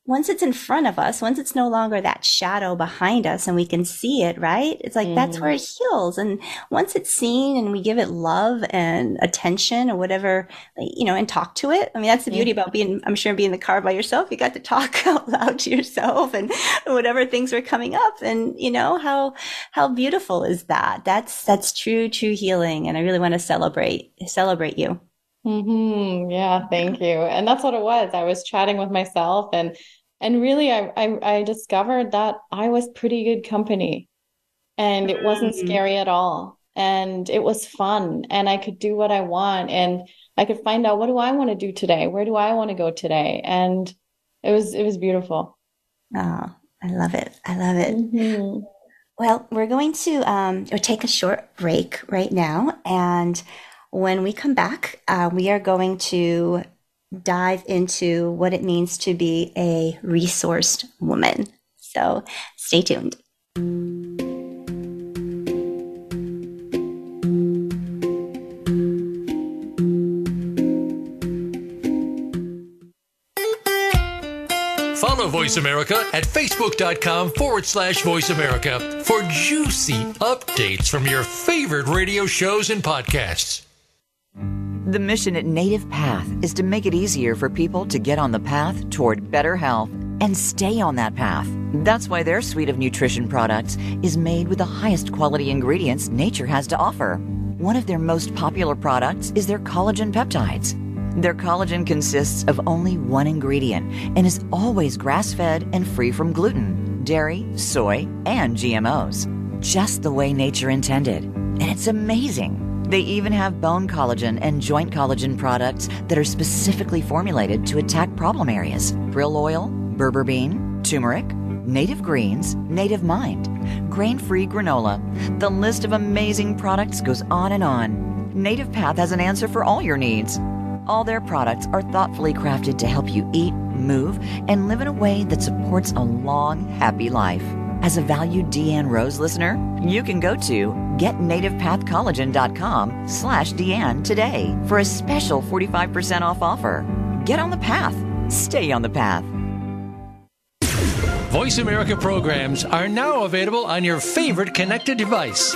[0.07, 3.55] once it's in front of us, once it's no longer that shadow behind us and
[3.55, 4.77] we can see it, right?
[4.81, 5.15] It's like mm.
[5.15, 5.83] that's where it mm-hmm.
[5.83, 6.19] heals.
[6.19, 6.39] And
[6.69, 11.27] once it's seen and we give it love and attention or whatever, you know, and
[11.27, 11.91] talk to it.
[11.95, 14.29] I mean, that's the beauty about being, I'm sure being in the car by yourself.
[14.29, 16.51] You got to talk out loud to yourself and
[16.85, 18.21] whatever things were coming up.
[18.21, 19.33] And you know, how,
[19.71, 21.03] how beautiful is that?
[21.03, 22.87] That's, that's true, true healing.
[22.87, 24.99] And I really want to celebrate, celebrate you.
[25.45, 26.31] Mm-hmm.
[26.31, 27.05] Yeah, thank you.
[27.05, 28.11] And that's what it was.
[28.13, 29.75] I was chatting with myself and
[30.21, 34.07] and really I, I, I discovered that I was pretty good company
[34.77, 35.67] and it wasn't mm-hmm.
[35.67, 36.57] scary at all.
[36.75, 40.85] And it was fun and I could do what I want and I could find
[40.85, 42.07] out what do I want to do today?
[42.07, 43.41] Where do I want to go today?
[43.43, 43.93] And
[44.43, 45.57] it was it was beautiful.
[46.15, 47.39] Oh, I love it.
[47.45, 47.95] I love it.
[47.95, 48.59] Mm-hmm.
[49.17, 52.77] Well, we're going to um, take a short break right now.
[52.83, 53.41] And
[53.95, 56.61] when we come back, uh, we are going to
[57.23, 61.47] dive into what it means to be a resourced woman.
[61.77, 62.23] So
[62.57, 63.15] stay tuned.
[74.97, 81.87] Follow Voice America at facebook.com forward slash voice America for juicy updates from your favorite
[81.87, 83.61] radio shows and podcasts.
[84.87, 88.31] The mission at Native Path is to make it easier for people to get on
[88.31, 89.89] the path toward better health
[90.21, 91.47] and stay on that path.
[91.83, 96.45] That's why their suite of nutrition products is made with the highest quality ingredients nature
[96.45, 97.15] has to offer.
[97.57, 100.79] One of their most popular products is their collagen peptides.
[101.19, 106.31] Their collagen consists of only one ingredient and is always grass fed and free from
[106.31, 109.25] gluten, dairy, soy, and GMOs.
[109.61, 111.23] Just the way nature intended.
[111.23, 112.74] And it's amazing.
[112.87, 118.15] They even have bone collagen and joint collagen products that are specifically formulated to attack
[118.15, 121.25] problem areas krill oil, berberine, turmeric,
[121.65, 123.49] native greens, native mind,
[123.89, 124.99] grain free granola.
[125.39, 128.31] The list of amazing products goes on and on.
[128.35, 130.37] Native Path has an answer for all your needs.
[130.87, 134.93] All their products are thoughtfully crafted to help you eat, move, and live in a
[134.93, 137.43] way that supports a long, happy life.
[137.85, 144.79] As a valued Deanne Rose listener, you can go to getnativepathcollagen.com slash Deanne today for
[144.79, 146.83] a special 45% off offer.
[147.25, 147.93] Get on the path.
[148.33, 149.23] Stay on the path.
[151.29, 155.55] Voice America programs are now available on your favorite connected device,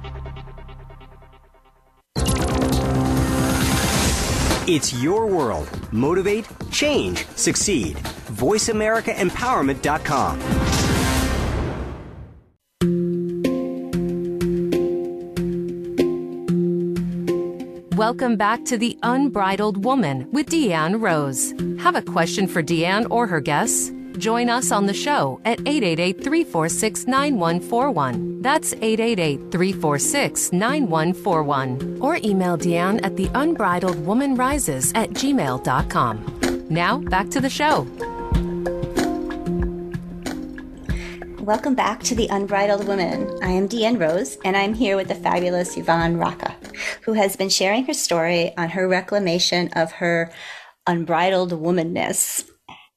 [4.73, 5.69] It's your world.
[5.91, 7.97] Motivate, change, succeed.
[8.37, 10.39] VoiceAmericaEmpowerment.com.
[17.97, 21.53] Welcome back to The Unbridled Woman with Deanne Rose.
[21.83, 23.91] Have a question for Deanne or her guests?
[24.17, 28.41] Join us on the show at 888 346 9141.
[28.41, 31.97] That's 888 346 9141.
[32.01, 36.67] Or email Deanne at the unbridled woman rises at gmail.com.
[36.69, 37.87] Now, back to the show.
[41.41, 43.27] Welcome back to The Unbridled Woman.
[43.41, 46.55] I am Deanne Rose, and I'm here with the fabulous Yvonne Rocca,
[47.01, 50.31] who has been sharing her story on her reclamation of her
[50.85, 52.50] unbridled womanness.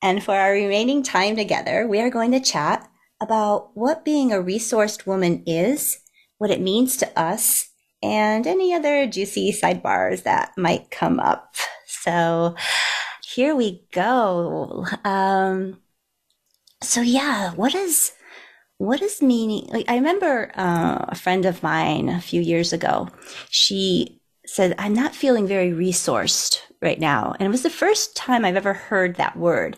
[0.04, 2.86] And for our remaining time together, we are going to chat
[3.22, 5.98] about what being a resourced woman is,
[6.36, 7.70] what it means to us,
[8.02, 11.56] and any other juicy sidebars that might come up.
[11.86, 12.54] So
[13.26, 14.84] here we go.
[15.04, 15.80] Um,
[16.82, 18.12] so yeah, what is
[18.76, 19.68] what is meaning?
[19.72, 23.08] Like I remember uh, a friend of mine a few years ago.
[23.48, 27.34] She said, I'm not feeling very resourced right now.
[27.38, 29.76] And it was the first time I've ever heard that word.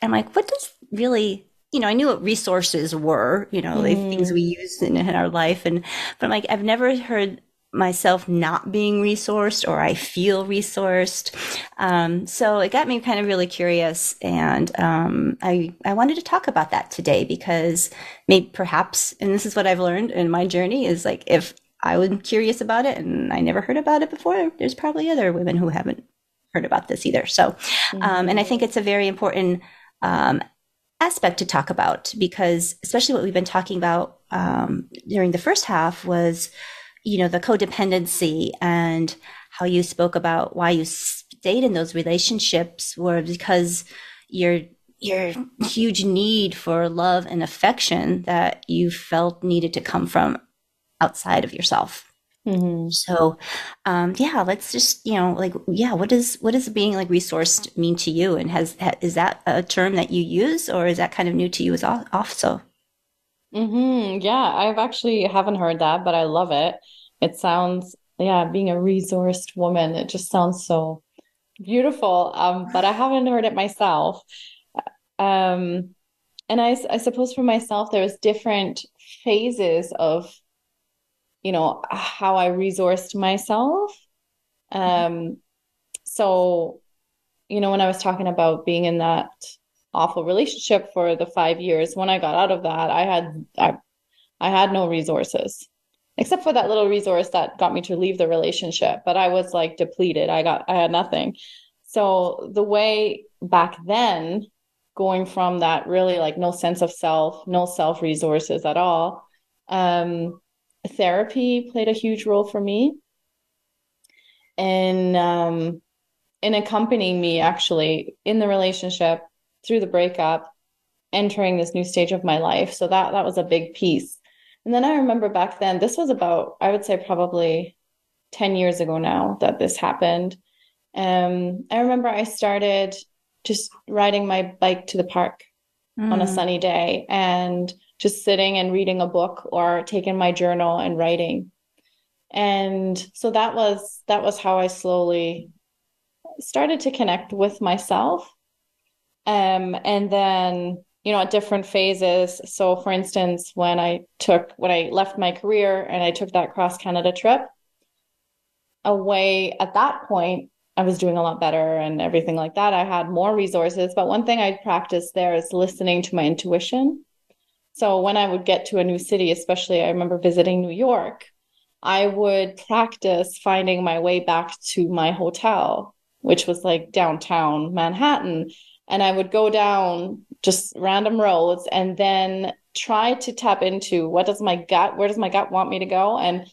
[0.00, 3.76] And I'm like, what does really, you know, I knew what resources were, you know,
[3.76, 3.82] mm.
[3.82, 5.66] like things we use in, in our life.
[5.66, 5.82] And,
[6.18, 7.40] but I'm like, I've never heard
[7.72, 11.34] myself not being resourced or I feel resourced.
[11.78, 14.16] Um, so it got me kind of really curious.
[14.22, 17.90] And um, I, I wanted to talk about that today because
[18.28, 21.98] maybe perhaps, and this is what I've learned in my journey is like if I
[21.98, 25.56] was curious about it and I never heard about it before, there's probably other women
[25.56, 26.04] who haven't
[26.56, 27.26] heard about this either.
[27.26, 27.56] So,
[28.00, 29.62] um, and I think it's a very important
[30.02, 30.42] um,
[31.00, 35.66] aspect to talk about because especially what we've been talking about um, during the first
[35.66, 36.50] half was
[37.06, 39.14] you know, the codependency and
[39.50, 43.84] how you spoke about why you stayed in those relationships were because
[44.28, 44.60] your
[44.98, 50.36] your huge need for love and affection that you felt needed to come from
[51.00, 52.05] outside of yourself.
[52.46, 52.90] Mm-hmm.
[52.90, 53.38] So,
[53.86, 57.76] um, yeah, let's just, you know, like, yeah, what does, what does being like resourced
[57.76, 58.36] mean to you?
[58.36, 61.48] And has, is that a term that you use or is that kind of new
[61.48, 62.62] to you as also?
[63.52, 64.20] Mm-hmm.
[64.20, 66.76] Yeah, I've actually haven't heard that, but I love it.
[67.20, 71.02] It sounds, yeah, being a resourced woman, it just sounds so
[71.60, 72.32] beautiful.
[72.34, 74.22] Um, but I haven't heard it myself.
[75.18, 75.94] Um,
[76.48, 78.86] and I, I suppose for myself, there's different
[79.24, 80.32] phases of,
[81.46, 83.96] you know, how I resourced myself.
[84.72, 85.36] Um,
[86.04, 86.80] so,
[87.48, 89.30] you know, when I was talking about being in that
[89.94, 93.76] awful relationship for the five years, when I got out of that, I had I,
[94.40, 95.68] I had no resources
[96.18, 99.52] except for that little resource that got me to leave the relationship but i was
[99.52, 101.36] like depleted i got i had nothing
[101.84, 104.42] so the way back then
[104.94, 109.28] going from that really like no sense of self no self resources at all
[109.68, 110.40] um
[110.88, 112.94] therapy played a huge role for me
[114.58, 115.82] and um
[116.42, 119.22] in accompanying me actually in the relationship
[119.66, 120.52] through the breakup
[121.12, 124.18] entering this new stage of my life so that that was a big piece
[124.66, 127.76] and then I remember back then, this was about, I would say probably
[128.32, 130.36] 10 years ago now that this happened.
[130.92, 132.96] Um, I remember I started
[133.44, 135.44] just riding my bike to the park
[135.98, 136.10] mm.
[136.10, 136.34] on a mm.
[136.34, 141.50] sunny day and just sitting and reading a book or taking my journal and writing.
[142.30, 145.50] And so that was that was how I slowly
[146.40, 148.30] started to connect with myself.
[149.26, 152.40] Um, and then you know, at different phases.
[152.46, 156.52] So, for instance, when I took, when I left my career and I took that
[156.52, 157.42] cross Canada trip,
[158.84, 162.74] away at that point, I was doing a lot better and everything like that.
[162.74, 163.92] I had more resources.
[163.94, 167.04] But one thing I practiced there is listening to my intuition.
[167.76, 171.26] So, when I would get to a new city, especially I remember visiting New York,
[171.82, 178.48] I would practice finding my way back to my hotel, which was like downtown Manhattan.
[178.88, 184.24] And I would go down just random roads and then try to tap into what
[184.24, 186.16] does my gut where does my gut want me to go?
[186.16, 186.50] And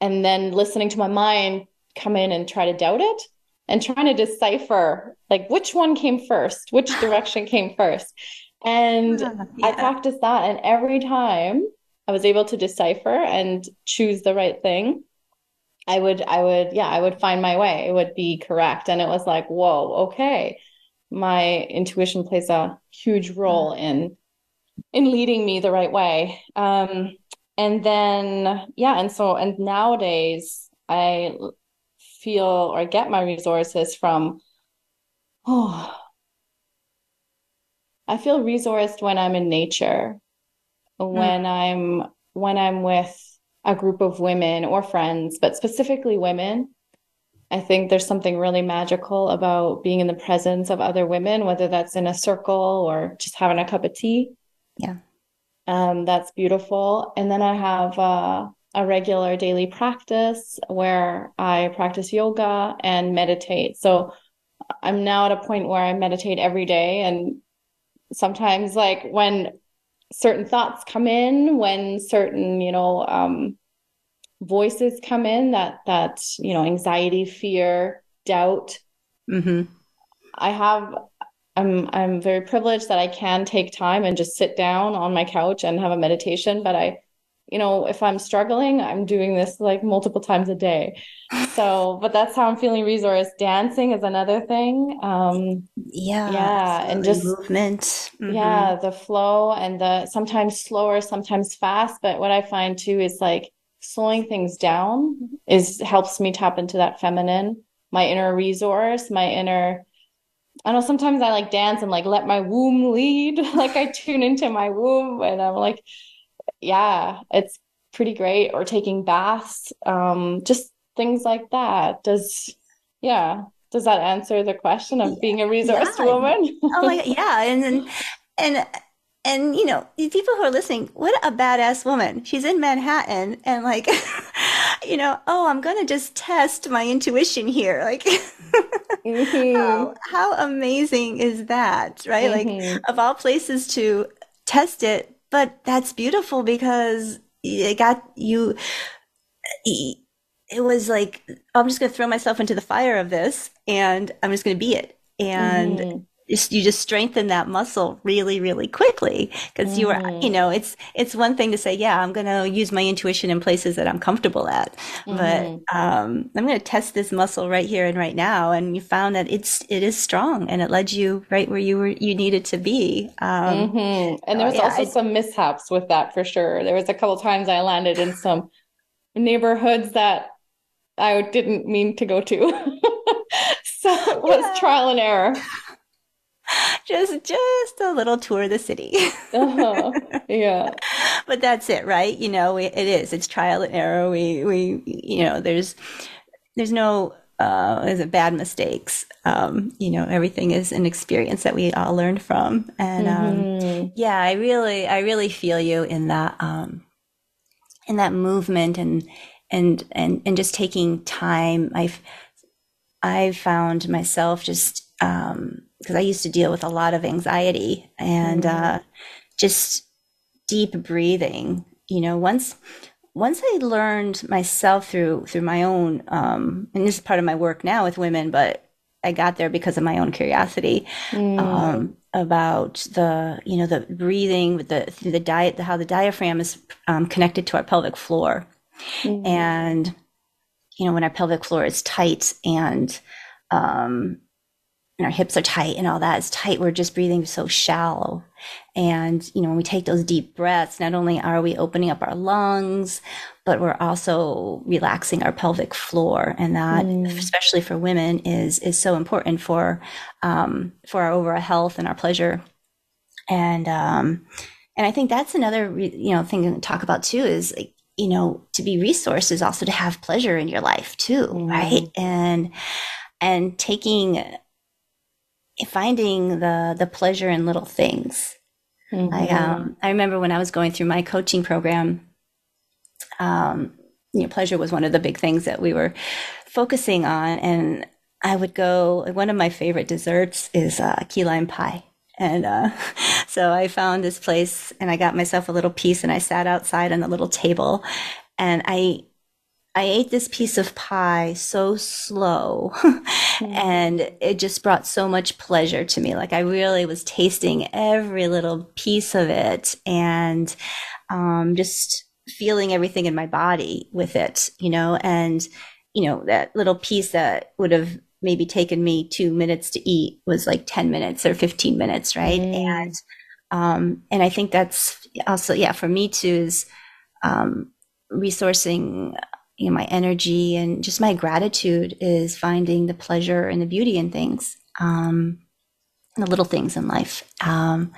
[0.00, 3.22] and then listening to my mind come in and try to doubt it
[3.68, 6.72] and trying to decipher like which one came first?
[6.72, 8.12] Which direction came first
[8.64, 9.44] and yeah.
[9.62, 11.62] i practiced that and every time
[12.06, 15.02] i was able to decipher and choose the right thing
[15.88, 17.88] i would i would yeah i would find my way.
[17.88, 18.88] It would be correct.
[18.88, 20.60] And it was like whoa okay.
[21.10, 24.16] My intuition plays a huge role in
[24.92, 26.42] in leading me the right way.
[26.54, 27.16] Um
[27.56, 31.36] and then yeah and so and nowadays i
[32.20, 34.40] feel or get my resources from
[35.46, 35.94] oh
[38.08, 40.16] i feel resourced when i'm in nature
[40.96, 41.46] when mm.
[41.46, 46.68] i'm when i'm with a group of women or friends but specifically women
[47.50, 51.66] I think there's something really magical about being in the presence of other women, whether
[51.66, 54.32] that's in a circle or just having a cup of tea.
[54.76, 54.96] Yeah.
[55.66, 57.12] Um, that's beautiful.
[57.16, 63.78] And then I have uh, a regular daily practice where I practice yoga and meditate.
[63.78, 64.12] So
[64.82, 67.00] I'm now at a point where I meditate every day.
[67.00, 67.40] And
[68.12, 69.52] sometimes, like when
[70.12, 73.58] certain thoughts come in, when certain, you know, um,
[74.40, 78.78] voices come in that that you know anxiety fear doubt
[79.28, 79.62] mm-hmm.
[80.36, 80.94] i have
[81.56, 85.24] i'm i'm very privileged that i can take time and just sit down on my
[85.24, 86.98] couch and have a meditation but i
[87.50, 91.00] you know if i'm struggling i'm doing this like multiple times a day
[91.54, 97.04] so but that's how i'm feeling resource dancing is another thing um yeah yeah and
[97.04, 98.32] just movement mm-hmm.
[98.32, 103.18] yeah the flow and the sometimes slower sometimes fast but what i find too is
[103.20, 109.28] like slowing things down is helps me tap into that feminine, my inner resource, my
[109.30, 109.84] inner
[110.64, 113.38] I know sometimes I like dance and like let my womb lead.
[113.54, 115.84] like I tune into my womb and I'm like,
[116.60, 117.58] yeah, it's
[117.92, 118.50] pretty great.
[118.52, 122.02] Or taking baths, um, just things like that.
[122.02, 122.54] Does
[123.00, 126.04] yeah, does that answer the question of being a resource yeah.
[126.04, 126.58] woman?
[126.62, 127.88] oh my yeah, and and
[128.38, 128.66] and
[129.24, 133.64] and you know people who are listening what a badass woman she's in manhattan and
[133.64, 133.86] like
[134.86, 138.04] you know oh i'm gonna just test my intuition here like
[139.04, 139.56] mm-hmm.
[139.56, 142.74] how, how, amazing is that right mm-hmm.
[142.74, 144.06] like of all places to
[144.46, 148.56] test it but that's beautiful because it got you
[149.64, 151.22] it was like
[151.54, 154.74] i'm just gonna throw myself into the fire of this and i'm just gonna be
[154.74, 154.98] it.
[155.20, 155.98] And mm-hmm.
[156.28, 159.78] You just strengthen that muscle really really quickly because mm.
[159.78, 162.70] you are you know it's it's one thing to say yeah i'm going to use
[162.70, 164.76] my intuition in places that i'm comfortable at
[165.06, 165.16] mm.
[165.16, 165.76] but mm-hmm.
[165.76, 169.14] um, i'm going to test this muscle right here and right now and you found
[169.14, 172.44] that it's it is strong and it led you right where you were you needed
[172.44, 174.16] to be um, mm-hmm.
[174.26, 177.48] and there was also some mishaps with that for sure there was a couple times
[177.48, 178.50] i landed in some
[179.14, 180.28] neighborhoods that
[180.98, 182.36] i didn't mean to go to
[183.64, 184.54] so it was yeah.
[184.58, 185.34] trial and error
[186.88, 188.92] just just a little tour of the city.
[189.32, 189.92] uh-huh.
[190.28, 190.70] Yeah.
[191.26, 192.16] But that's it, right?
[192.16, 193.12] You know, we, it is.
[193.12, 194.10] It's trial and error.
[194.10, 195.76] We we you know, there's
[196.56, 199.06] there's no uh, is it bad mistakes?
[199.24, 202.70] Um, you know, everything is an experience that we all learn from.
[202.78, 203.86] And um, mm-hmm.
[203.94, 206.84] yeah, I really, I really feel you in that, um,
[207.86, 209.08] in that movement and
[209.50, 211.70] and and and just taking time.
[211.74, 212.00] I've
[213.02, 217.90] I've found myself just um, because I used to deal with a lot of anxiety
[217.98, 218.76] and mm-hmm.
[218.76, 218.78] uh,
[219.38, 219.84] just
[220.46, 221.64] deep breathing.
[221.88, 222.56] You know, once
[223.14, 227.34] once I learned myself through through my own, um, and this is part of my
[227.34, 228.64] work now with women, but
[229.04, 231.38] I got there because of my own curiosity mm.
[231.38, 236.40] um, about the you know the breathing with the the diet, the, how the diaphragm
[236.40, 238.46] is um, connected to our pelvic floor,
[239.02, 239.26] mm.
[239.26, 239.94] and
[240.78, 243.00] you know when our pelvic floor is tight and
[243.50, 244.20] um,
[244.98, 246.58] and our hips are tight and all that is tight.
[246.58, 248.24] We're just breathing so shallow.
[248.74, 252.02] And, you know, when we take those deep breaths, not only are we opening up
[252.02, 253.00] our lungs,
[253.46, 256.34] but we're also relaxing our pelvic floor.
[256.36, 257.06] And that, mm.
[257.16, 259.80] especially for women, is, is so important for,
[260.22, 262.42] um, for our overall health and our pleasure.
[263.30, 264.26] And, um,
[264.76, 268.08] and I think that's another, you know, thing to talk about too is like, you
[268.08, 271.48] know, to be resourced is also to have pleasure in your life too, mm.
[271.48, 271.88] right?
[271.96, 272.52] And,
[273.20, 274.24] and taking
[275.66, 278.36] finding the the pleasure in little things.
[278.92, 279.14] Mm-hmm.
[279.14, 282.08] I um, I remember when I was going through my coaching program,
[283.18, 283.78] um,
[284.12, 285.94] you know, pleasure was one of the big things that we were
[286.46, 287.86] focusing on, and
[288.22, 289.04] I would go.
[289.12, 291.84] One of my favorite desserts is uh, key lime pie.
[292.18, 292.70] And uh,
[293.26, 296.46] so I found this place and I got myself a little piece and I sat
[296.46, 297.84] outside on the little table
[298.38, 299.04] and I
[299.78, 303.44] I ate this piece of pie so slow mm-hmm.
[303.44, 306.16] and it just brought so much pleasure to me.
[306.16, 310.54] Like I really was tasting every little piece of it and
[311.10, 315.46] um, just feeling everything in my body with it, you know, and,
[315.94, 320.20] you know, that little piece that would have maybe taken me two minutes to eat
[320.26, 322.40] was like 10 minutes or 15 minutes, right?
[322.40, 322.54] Mm.
[322.54, 322.94] And,
[323.52, 326.66] um, and I think that's also, yeah, for me too is,
[327.22, 327.70] um,
[328.12, 329.14] resourcing
[329.58, 333.98] you know, my energy and just my gratitude is finding the pleasure and the beauty
[333.98, 335.40] in things, um,
[336.16, 337.24] the little things in life.
[337.44, 337.92] Um,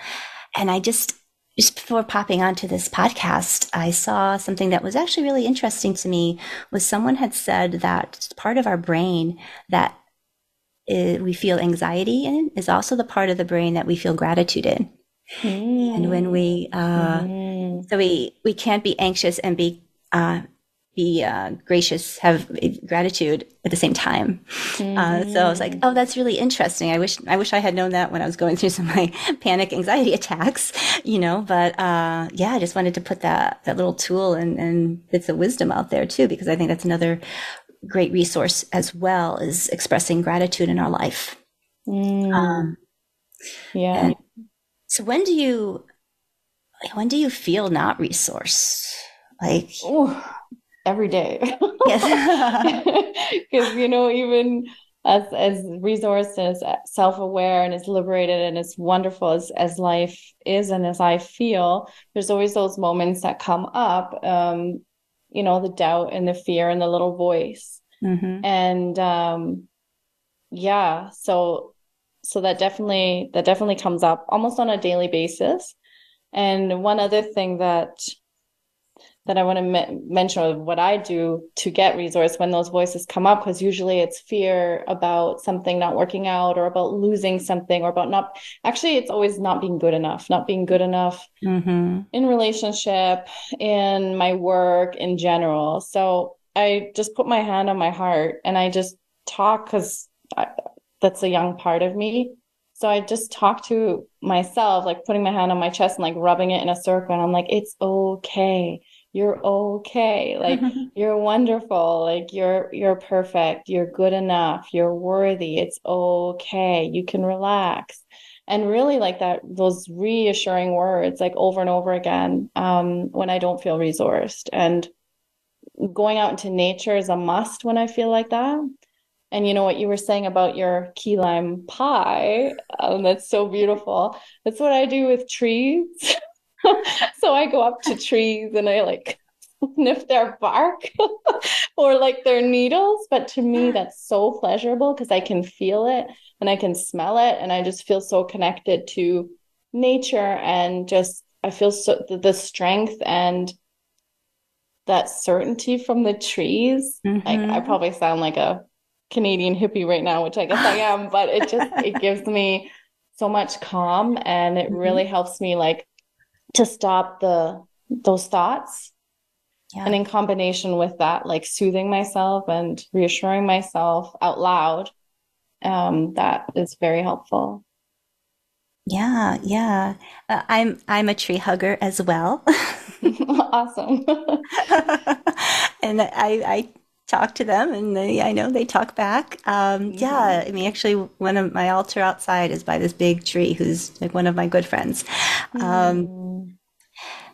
[0.56, 1.14] and I just,
[1.58, 6.08] just before popping onto this podcast, I saw something that was actually really interesting to
[6.08, 6.40] me
[6.70, 9.38] was someone had said that part of our brain
[9.68, 9.98] that
[10.86, 14.14] is, we feel anxiety in is also the part of the brain that we feel
[14.14, 14.90] gratitude in.
[15.42, 15.96] Mm.
[15.96, 17.88] And when we, uh, mm.
[17.88, 20.40] so we, we can't be anxious and be, uh,
[21.00, 22.46] be uh, gracious, have
[22.86, 24.44] gratitude at the same time.
[24.74, 24.98] Mm-hmm.
[24.98, 26.90] Uh, so I was like, oh, that's really interesting.
[26.90, 28.94] I wish I wish I had known that when I was going through some of
[28.94, 29.06] my
[29.40, 30.72] panic anxiety attacks,
[31.02, 31.40] you know.
[31.40, 35.30] But uh, yeah, I just wanted to put that that little tool and, and bits
[35.30, 37.18] of wisdom out there too, because I think that's another
[37.88, 41.36] great resource as well is expressing gratitude in our life.
[41.88, 42.34] Mm.
[42.34, 42.76] Um,
[43.72, 44.12] yeah.
[44.86, 45.86] So when do you
[46.92, 48.86] when do you feel not resource?
[49.40, 49.70] Like.
[49.86, 50.14] Ooh
[50.86, 51.38] every day.
[51.86, 53.06] Yes.
[53.50, 54.66] Because, you know, even
[55.04, 60.32] as as resourced and as self-aware and as liberated and as wonderful as, as life
[60.44, 64.18] is and as I feel, there's always those moments that come up.
[64.24, 64.80] Um,
[65.30, 67.80] you know, the doubt and the fear and the little voice.
[68.02, 68.44] Mm-hmm.
[68.44, 69.68] And um
[70.50, 71.74] yeah, so
[72.22, 75.74] so that definitely that definitely comes up almost on a daily basis.
[76.32, 77.90] And one other thing that
[79.30, 82.68] that I want to me- mention of what I do to get resource when those
[82.68, 87.38] voices come up, because usually it's fear about something not working out or about losing
[87.38, 91.24] something or about not, actually, it's always not being good enough, not being good enough
[91.44, 92.00] Mm-hmm.
[92.12, 93.28] in relationship,
[93.60, 95.80] in my work, in general.
[95.80, 100.08] So I just put my hand on my heart and I just talk because
[101.00, 102.32] that's a young part of me.
[102.74, 106.14] So I just talk to myself, like putting my hand on my chest and like
[106.16, 107.14] rubbing it in a circle.
[107.14, 108.80] And I'm like, it's okay
[109.12, 110.36] you're okay.
[110.38, 110.60] Like
[110.94, 112.02] you're wonderful.
[112.04, 113.68] Like you're you're perfect.
[113.68, 114.68] You're good enough.
[114.72, 115.58] You're worthy.
[115.58, 116.88] It's okay.
[116.92, 118.04] You can relax.
[118.46, 123.38] And really like that those reassuring words like over and over again um, when i
[123.38, 124.48] don't feel resourced.
[124.52, 124.88] And
[125.92, 128.58] going out into nature is a must when i feel like that.
[129.32, 132.52] And you know what you were saying about your key lime pie?
[132.80, 134.16] Um, that's so beautiful.
[134.44, 135.86] That's what i do with trees
[137.18, 139.18] so I go up to trees and I like
[139.74, 140.90] sniff their bark
[141.76, 143.06] or like their needles.
[143.10, 146.06] But to me, that's so pleasurable because I can feel it
[146.40, 147.36] and I can smell it.
[147.40, 149.30] And I just feel so connected to
[149.72, 153.52] nature and just, I feel so the, strength and
[154.86, 157.00] that certainty from the trees.
[157.06, 157.26] Mm-hmm.
[157.26, 158.64] Like I probably sound like a
[159.10, 162.70] Canadian hippie right now, which I guess I am, but it just, it gives me
[163.16, 165.86] so much calm and it really helps me like
[166.54, 168.92] to stop the those thoughts
[169.74, 169.84] Yeah.
[169.86, 174.90] and in combination with that like soothing myself and reassuring myself out loud
[175.64, 177.64] um that is very helpful
[178.86, 179.94] Yeah, yeah.
[180.28, 182.42] Uh, I'm I'm a tree hugger as well.
[183.52, 184.04] awesome
[185.82, 186.68] and I I
[187.10, 189.40] talk to them and they I know they talk back.
[189.46, 193.52] Um yeah, I mean actually one of my altar outside is by this big tree
[193.52, 195.04] who's like one of my good friends.
[195.60, 196.08] Um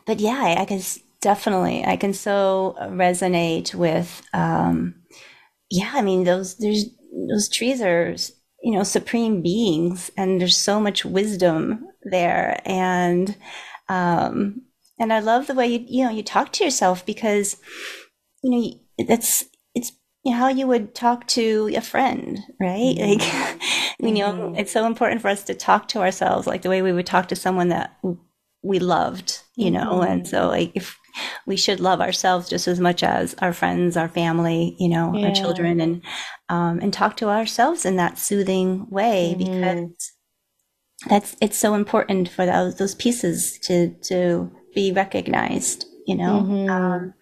[0.07, 0.81] but yeah, I, I can
[1.21, 4.95] definitely I can so resonate with um
[5.71, 6.87] yeah, I mean those there's
[7.29, 8.15] those trees are
[8.63, 13.37] you know supreme beings and there's so much wisdom there and
[13.89, 14.63] um
[14.99, 17.57] and I love the way you you know you talk to yourself because
[18.43, 19.56] you know that's you
[20.31, 22.97] how you would talk to a friend, right?
[22.97, 23.19] Mm-hmm.
[23.19, 23.61] Like
[23.99, 24.55] you know, mm-hmm.
[24.57, 27.29] it's so important for us to talk to ourselves like the way we would talk
[27.29, 27.99] to someone that
[28.63, 30.01] we loved, you know.
[30.01, 30.13] Mm-hmm.
[30.13, 30.99] And so like if
[31.47, 35.29] we should love ourselves just as much as our friends, our family, you know, Yeah.
[35.29, 36.03] our children and
[36.49, 40.13] um and talk to ourselves in that soothing way because
[41.09, 47.15] that's it's so important for those those pieces to to be recognized you know um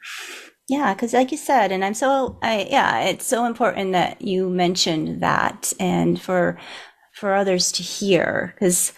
[0.69, 4.49] yeah because like you said and i'm so i yeah it's so important that you
[4.49, 6.59] mentioned that and for
[7.15, 8.93] for others to hear because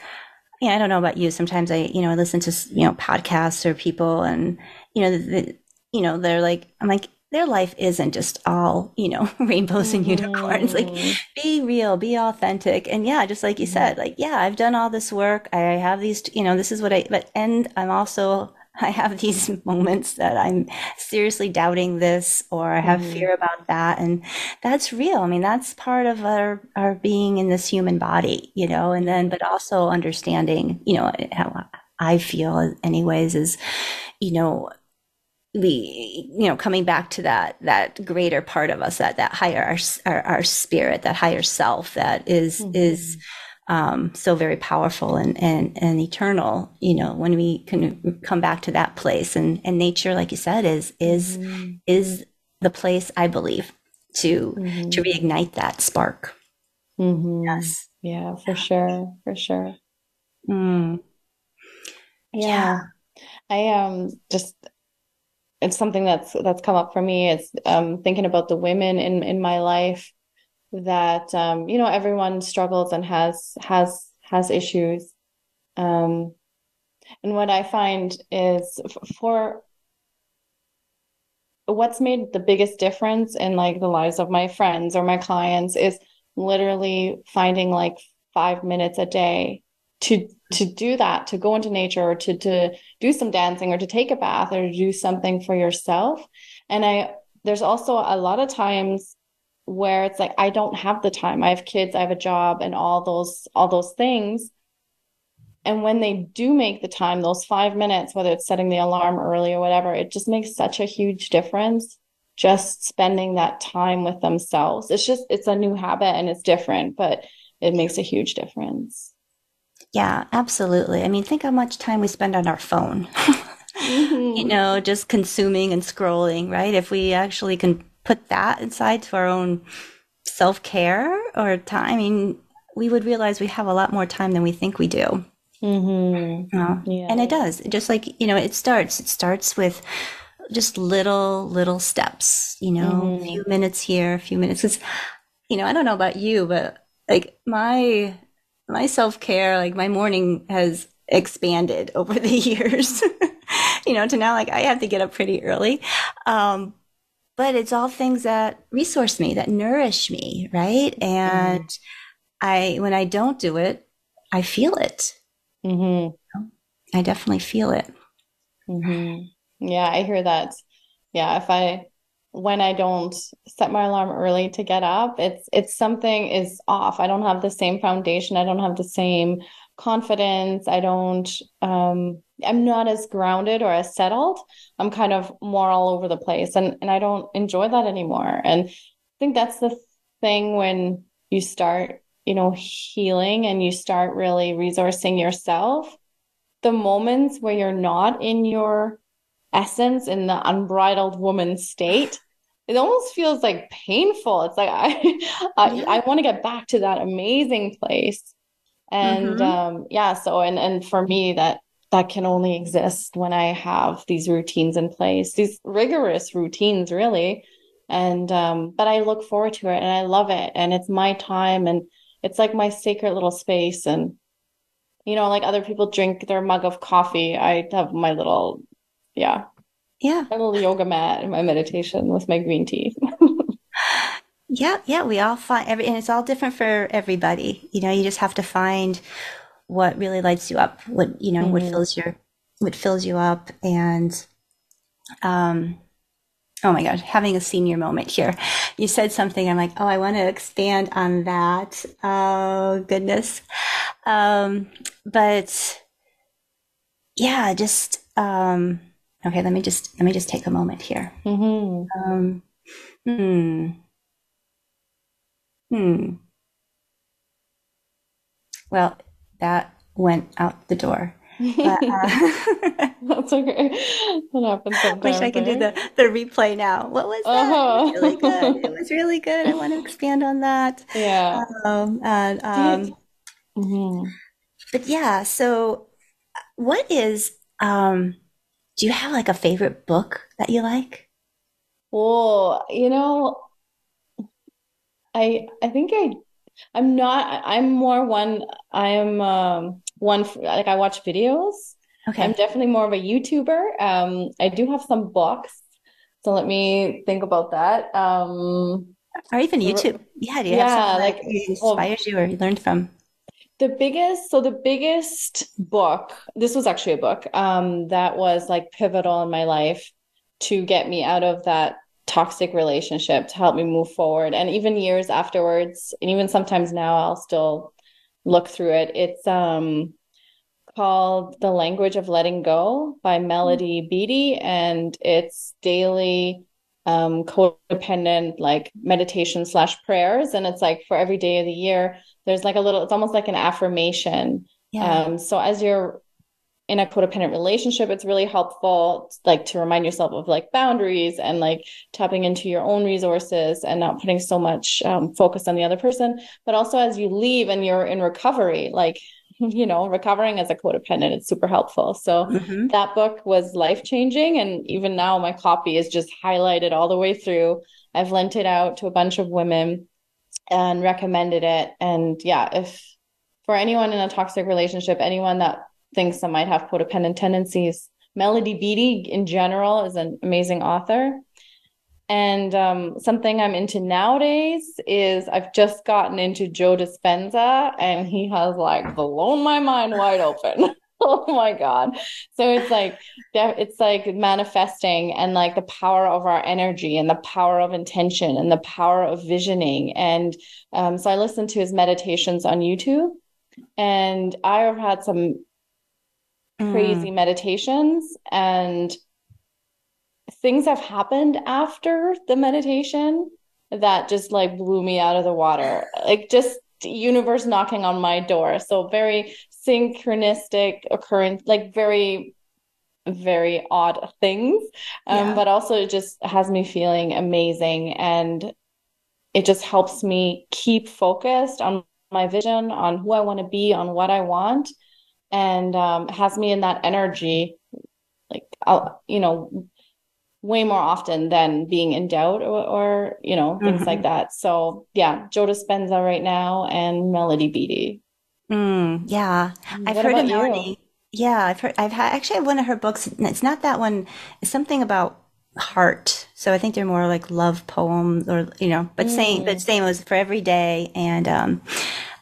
[0.61, 2.95] yeah i don't know about you sometimes i you know i listen to you know
[2.95, 4.59] podcasts or people and
[4.95, 5.57] you know the,
[5.93, 10.07] you know they're like i'm like their life isn't just all you know rainbows and
[10.07, 11.43] unicorns like mm-hmm.
[11.43, 13.73] be real be authentic and yeah just like you mm-hmm.
[13.73, 16.81] said like yeah i've done all this work i have these you know this is
[16.81, 20.67] what i but and i'm also i have these moments that i'm
[20.97, 23.13] seriously doubting this or i have mm-hmm.
[23.13, 23.99] fear about that.
[23.99, 24.23] And
[24.63, 25.19] that's real.
[25.19, 29.07] I mean that's part of our our being in this human body you know and
[29.07, 31.65] then but also understanding you know how
[31.99, 33.59] i feel anyways is
[34.21, 34.71] you know
[35.55, 39.63] we you know coming back to that that greater part of us that that higher
[39.63, 43.21] our our, our spirit that higher self that is, is mm-hmm.
[43.69, 48.63] Um so very powerful and and and eternal you know when we can come back
[48.63, 49.37] to that place.
[49.37, 51.39] And and nature like you said is is
[51.87, 52.25] is
[52.61, 53.73] the place i believe
[54.15, 54.55] to
[54.91, 56.35] to reignite that spark.
[56.99, 57.45] Mhm.
[57.45, 57.89] yes.
[58.03, 59.75] Yeah for sure for sure.
[60.49, 61.01] Mm.
[62.33, 62.81] yeah.
[63.51, 64.55] I um just
[65.61, 67.31] it's something that's that's come up for me.
[67.31, 70.13] It's um thinking about the women in in my life
[70.85, 75.13] that um you know everyone struggles and has has has issues.
[75.77, 76.35] Um
[77.23, 78.81] and what i find is
[79.19, 79.63] for
[81.67, 85.77] what's made the biggest difference in like the lives of my friends or my clients
[85.77, 85.99] is
[86.37, 87.97] literally finding like
[88.35, 89.63] five minutes a day
[90.01, 92.71] to to do that to go into nature or to to
[93.01, 96.25] do some dancing or to take a bath or to do something for yourself.
[96.69, 97.15] And i
[97.45, 99.16] there's also a lot of times
[99.67, 102.63] where it's like i don't have the time i have kids i have a job
[102.63, 104.51] and all those all those things
[105.67, 109.19] and when they do make the time, those five minutes, whether it's setting the alarm
[109.19, 111.99] early or whatever, it just makes such a huge difference.
[112.37, 114.91] Just spending that time with themselves.
[114.91, 117.25] It's just, it's a new habit and it's different, but
[117.61, 119.13] it makes a huge difference.
[119.93, 121.03] Yeah, absolutely.
[121.03, 123.07] I mean, think how much time we spend on our phone.
[123.17, 124.37] mm-hmm.
[124.37, 126.75] You know, just consuming and scrolling, right?
[126.75, 129.63] If we actually can put that inside to our own
[130.25, 132.39] self care or time, I mean,
[132.75, 135.25] we would realize we have a lot more time than we think we do.
[135.63, 136.91] Mm-hmm.
[136.91, 137.07] Yeah.
[137.09, 137.61] And it does.
[137.69, 139.01] Just like, you know, it starts.
[139.01, 139.83] It starts with
[140.53, 143.23] just little, little steps, you know, mm-hmm.
[143.23, 144.63] a few minutes here, a few minutes.
[144.63, 144.79] Cause,
[145.49, 148.15] you know, I don't know about you, but like my,
[148.69, 153.03] my self care, like my morning has expanded over the years,
[153.87, 155.81] you know, to now like I have to get up pretty early.
[156.27, 156.75] Um,
[157.37, 160.95] but it's all things that resource me, that nourish me, right?
[161.03, 161.79] And mm.
[162.41, 163.87] I, when I don't do it,
[164.33, 165.15] I feel it.
[165.65, 166.15] Mm-hmm.
[166.95, 167.93] I definitely feel it.
[168.69, 169.67] Mm-hmm.
[169.67, 170.55] Yeah, I hear that.
[171.13, 171.87] Yeah, if I
[172.33, 173.15] when I don't
[173.49, 177.01] set my alarm early to get up, it's it's something is off.
[177.01, 178.37] I don't have the same foundation.
[178.37, 179.41] I don't have the same
[179.77, 180.69] confidence.
[180.69, 181.31] I don't
[181.63, 184.39] um I'm not as grounded or as settled.
[184.79, 188.41] I'm kind of more all over the place and and I don't enjoy that anymore.
[188.45, 188.73] And I
[189.19, 189.77] think that's the
[190.21, 195.97] thing when you start you know, healing and you start really resourcing yourself,
[196.63, 198.99] the moments where you're not in your
[199.53, 202.19] essence, in the unbridled woman state,
[202.67, 204.43] it almost feels like painful.
[204.43, 205.85] It's like I I.
[205.87, 208.35] I want to get back to that amazing place.
[208.91, 209.43] And mm-hmm.
[209.43, 211.61] um yeah, so and and for me that
[211.93, 217.45] that can only exist when I have these routines in place, these rigorous routines really.
[217.89, 221.15] And um but I look forward to it and I love it and it's my
[221.15, 221.83] time and
[222.23, 224.17] it's like my sacred little space and
[225.07, 228.61] you know like other people drink their mug of coffee i have my little
[229.15, 229.45] yeah
[230.01, 232.95] yeah my little yoga mat and my meditation with my green tea
[234.49, 238.03] yeah yeah we all find every and it's all different for everybody you know you
[238.03, 239.01] just have to find
[239.67, 241.53] what really lights you up what you know mm-hmm.
[241.53, 242.17] what fills your
[242.59, 244.27] what fills you up and
[245.23, 245.79] um
[246.65, 248.35] oh my god, having a senior moment here.
[248.77, 249.49] You said something.
[249.49, 251.85] I'm like, oh, I want to expand on that.
[252.03, 253.43] Oh goodness.
[254.05, 254.71] Um,
[255.05, 255.81] but
[257.17, 258.81] yeah, just um,
[259.25, 259.43] okay.
[259.43, 261.13] Let me just let me just take a moment here.
[261.25, 262.11] Mm-hmm.
[262.11, 262.43] Um,
[263.05, 263.71] hmm.
[265.71, 266.15] Hmm.
[268.71, 268.97] Well,
[269.41, 271.15] that went out the door.
[271.39, 273.69] But, uh, That's okay.
[274.33, 275.05] That happens sometimes.
[275.05, 276.89] Wish I could do the, the replay now.
[276.89, 277.31] What was that?
[277.31, 277.87] Uh-huh.
[277.89, 278.65] It was really good.
[278.65, 279.47] It was really good.
[279.47, 280.85] I want to expand on that.
[280.95, 281.45] Yeah.
[281.65, 282.97] Um, and, um,
[283.57, 284.09] mm-hmm.
[284.73, 285.89] But yeah, so
[286.57, 288.17] what is, um,
[288.77, 291.09] do you have like a favorite book that you like?
[291.91, 293.46] Well, you know,
[295.17, 296.13] I I think I
[296.75, 301.55] I'm not I'm more one I am um one like I watch videos.
[302.09, 302.23] Okay.
[302.23, 303.81] I'm definitely more of a YouTuber.
[303.81, 305.61] Um, I do have some books,
[306.25, 307.93] so let me think about that.
[307.95, 308.95] Um,
[309.33, 309.99] or even YouTube.
[310.21, 312.91] Yeah, do you yeah, like, that inspires well, you or you learned from?
[313.59, 316.13] The biggest, so the biggest book.
[316.37, 319.91] This was actually a book um, that was like pivotal in my life
[320.41, 321.77] to get me out of that
[322.07, 324.35] toxic relationship to help me move forward.
[324.35, 327.73] And even years afterwards, and even sometimes now, I'll still
[328.25, 328.93] look through it.
[328.95, 329.95] It's um
[330.75, 336.45] called The Language of Letting Go by Melody Beattie, and it's daily
[336.85, 340.35] um, codependent like meditation slash prayers.
[340.35, 343.15] And it's like for every day of the year, there's like a little, it's almost
[343.15, 344.47] like an affirmation.
[344.71, 345.05] Yeah.
[345.05, 346.01] Um, so as you're
[346.69, 351.39] in a codependent relationship, it's really helpful like to remind yourself of like boundaries and
[351.39, 355.63] like tapping into your own resources and not putting so much um, focus on the
[355.63, 356.19] other person.
[356.45, 358.99] But also as you leave and you're in recovery, like
[359.39, 361.95] you know, recovering as a codependent, it's super helpful.
[361.95, 362.69] So mm-hmm.
[362.69, 364.39] that book was life changing.
[364.39, 367.63] And even now, my copy is just highlighted all the way through.
[367.95, 369.89] I've lent it out to a bunch of women
[370.51, 371.71] and recommended it.
[371.81, 372.83] And yeah, if
[373.45, 378.55] for anyone in a toxic relationship, anyone that thinks that might have codependent tendencies, Melody
[378.55, 381.21] Beattie in general is an amazing author.
[382.09, 388.29] And um, something I'm into nowadays is I've just gotten into Joe Dispenza, and he
[388.31, 390.73] has like blown my mind wide open.
[391.01, 391.97] oh my god!
[392.35, 393.01] So it's like
[393.35, 398.37] it's like manifesting and like the power of our energy and the power of intention
[398.37, 399.97] and the power of visioning.
[399.97, 400.37] And
[400.73, 403.11] um, so I listened to his meditations on YouTube,
[403.77, 405.45] and I have had some
[406.59, 408.95] crazy meditations and
[410.43, 413.31] things have happened after the meditation
[413.71, 415.87] that just like blew me out of the water.
[416.05, 418.59] Like just universe knocking on my door.
[418.59, 419.35] So very
[419.67, 422.35] synchronistic occurrence, like very
[423.09, 424.63] very odd things.
[425.07, 425.35] Um, yeah.
[425.35, 428.53] but also it just has me feeling amazing and
[429.33, 433.73] it just helps me keep focused on my vision, on who I want to be,
[433.73, 434.71] on what I want,
[435.31, 437.57] and um, has me in that energy,
[438.31, 439.69] like I'll, you know,
[440.43, 443.85] way more often than being in doubt or, or you know things mm-hmm.
[443.85, 444.33] like that.
[444.33, 448.01] So yeah, Joe Dispenza right now and Melody Beattie.
[448.51, 449.53] Mm, yeah,
[449.87, 450.79] I've heard of Melody.
[451.13, 451.75] Yeah, I've heard.
[451.79, 453.09] I've had actually one of her books.
[453.19, 454.07] It's not that one.
[454.41, 455.21] It's something about
[455.59, 456.29] heart.
[456.35, 458.89] So I think they're more like love poems, or you know.
[458.97, 459.11] But mm.
[459.11, 461.63] same, but same was for every day, and um,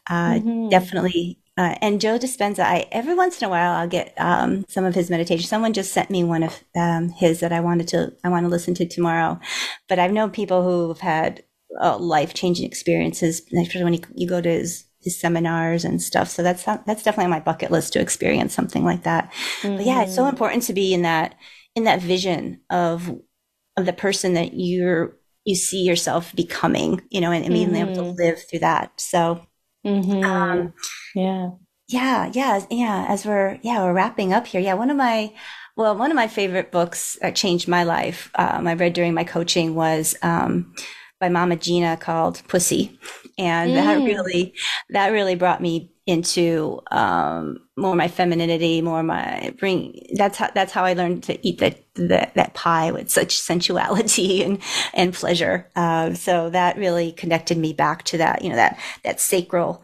[0.08, 0.68] uh, mm-hmm.
[0.70, 1.38] definitely.
[1.56, 4.94] Uh, and Joe Dispenza, I every once in a while I'll get um, some of
[4.94, 5.46] his meditation.
[5.46, 8.50] Someone just sent me one of um, his that I wanted to I want to
[8.50, 9.38] listen to tomorrow.
[9.88, 11.44] But I've known people who've had
[11.80, 16.28] uh, life changing experiences, especially when you, you go to his his seminars and stuff.
[16.28, 19.32] So that's that's definitely on my bucket list to experience something like that.
[19.60, 19.76] Mm-hmm.
[19.76, 20.30] But yeah, it's so mm-hmm.
[20.30, 21.36] important to be in that
[21.76, 23.16] in that vision of
[23.76, 27.76] of the person that you're you see yourself becoming, you know, and, and being mm-hmm.
[27.76, 28.16] able to mm-hmm.
[28.16, 28.92] live through that.
[28.96, 29.46] So
[29.84, 30.24] mm-hmm.
[30.24, 30.74] um,
[31.14, 31.50] yeah.
[31.86, 33.06] Yeah, yeah, yeah.
[33.08, 34.60] As we're yeah, we're wrapping up here.
[34.60, 35.32] Yeah, one of my
[35.76, 39.24] well, one of my favorite books that changed my life, um, I read during my
[39.24, 40.72] coaching was um,
[41.20, 42.98] by Mama Gena called Pussy,
[43.36, 43.74] and mm.
[43.74, 44.54] that really
[44.90, 50.06] that really brought me into um, more my femininity, more my bring.
[50.14, 54.42] That's how that's how I learned to eat that that, that pie with such sensuality
[54.44, 54.60] and
[54.92, 55.70] and pleasure.
[55.74, 59.82] Uh, so that really connected me back to that you know that that sacral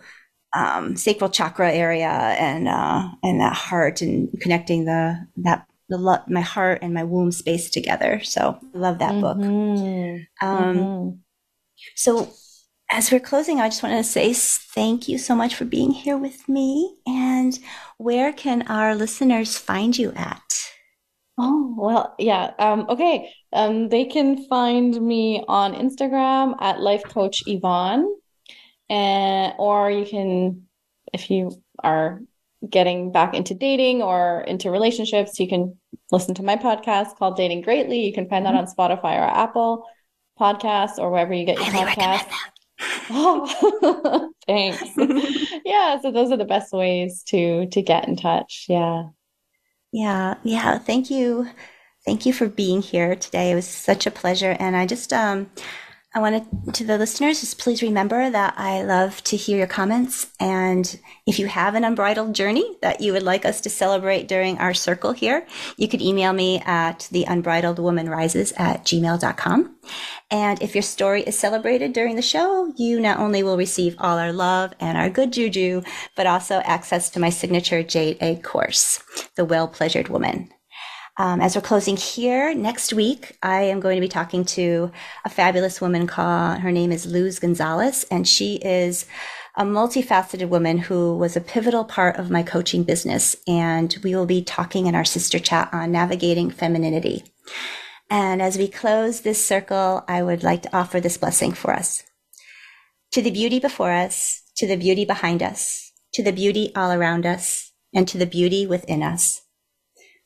[0.52, 6.22] um, sacral chakra area and uh, and that heart and connecting the that the lo-
[6.28, 8.20] my heart and my womb space together.
[8.22, 9.20] So I love that mm-hmm.
[9.20, 9.36] book.
[10.40, 11.16] Um, mm-hmm.
[11.96, 12.30] So
[12.90, 16.18] as we're closing, I just want to say thank you so much for being here
[16.18, 16.96] with me.
[17.06, 17.56] And
[17.98, 20.42] where can our listeners find you at?
[21.38, 22.50] Oh, well, yeah.
[22.58, 23.32] Um, okay.
[23.52, 28.06] Um, they can find me on Instagram at Life Coach Yvonne.
[28.88, 30.64] And, or you can,
[31.12, 32.20] if you are
[32.68, 35.78] getting back into dating or into relationships, you can
[36.10, 38.04] listen to my podcast called Dating Greatly.
[38.04, 38.80] You can find that mm-hmm.
[38.80, 39.86] on Spotify or Apple
[40.38, 42.32] Podcasts or wherever you get your podcasts.
[43.10, 44.82] Oh, thanks.
[45.64, 48.66] yeah, so those are the best ways to to get in touch.
[48.68, 49.04] Yeah.
[49.92, 50.78] Yeah, yeah.
[50.78, 51.48] Thank you.
[52.04, 53.50] Thank you for being here today.
[53.50, 55.50] It was such a pleasure and I just um
[56.12, 60.26] I wanted to the listeners, just please remember that I love to hear your comments.
[60.40, 64.58] And if you have an unbridled journey that you would like us to celebrate during
[64.58, 65.46] our circle here,
[65.76, 69.76] you could email me at the unbridled woman rises at gmail.com.
[70.32, 74.18] And if your story is celebrated during the show, you not only will receive all
[74.18, 75.82] our love and our good juju,
[76.16, 79.00] but also access to my signature Jade Egg course,
[79.36, 80.50] The Well Pleasured Woman.
[81.20, 84.90] Um, as we're closing here, next week, I am going to be talking to
[85.22, 89.04] a fabulous woman called, her name is Luz Gonzalez, and she is
[89.54, 93.36] a multifaceted woman who was a pivotal part of my coaching business.
[93.46, 97.24] And we will be talking in our sister chat on navigating femininity.
[98.08, 102.02] And as we close this circle, I would like to offer this blessing for us.
[103.12, 107.26] To the beauty before us, to the beauty behind us, to the beauty all around
[107.26, 109.42] us, and to the beauty within us.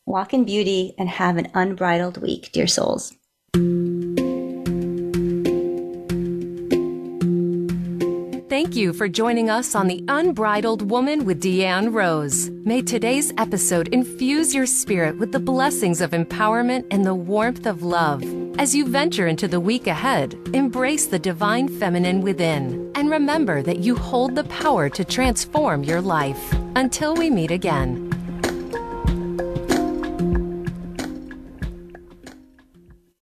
[0.07, 3.15] Walk in beauty and have an unbridled week, dear souls.
[8.51, 12.51] Thank you for joining us on The Unbridled Woman with Deanne Rose.
[12.51, 17.83] May today's episode infuse your spirit with the blessings of empowerment and the warmth of
[17.83, 18.23] love.
[18.59, 23.79] As you venture into the week ahead, embrace the divine feminine within and remember that
[23.79, 26.53] you hold the power to transform your life.
[26.77, 28.04] Until we meet again.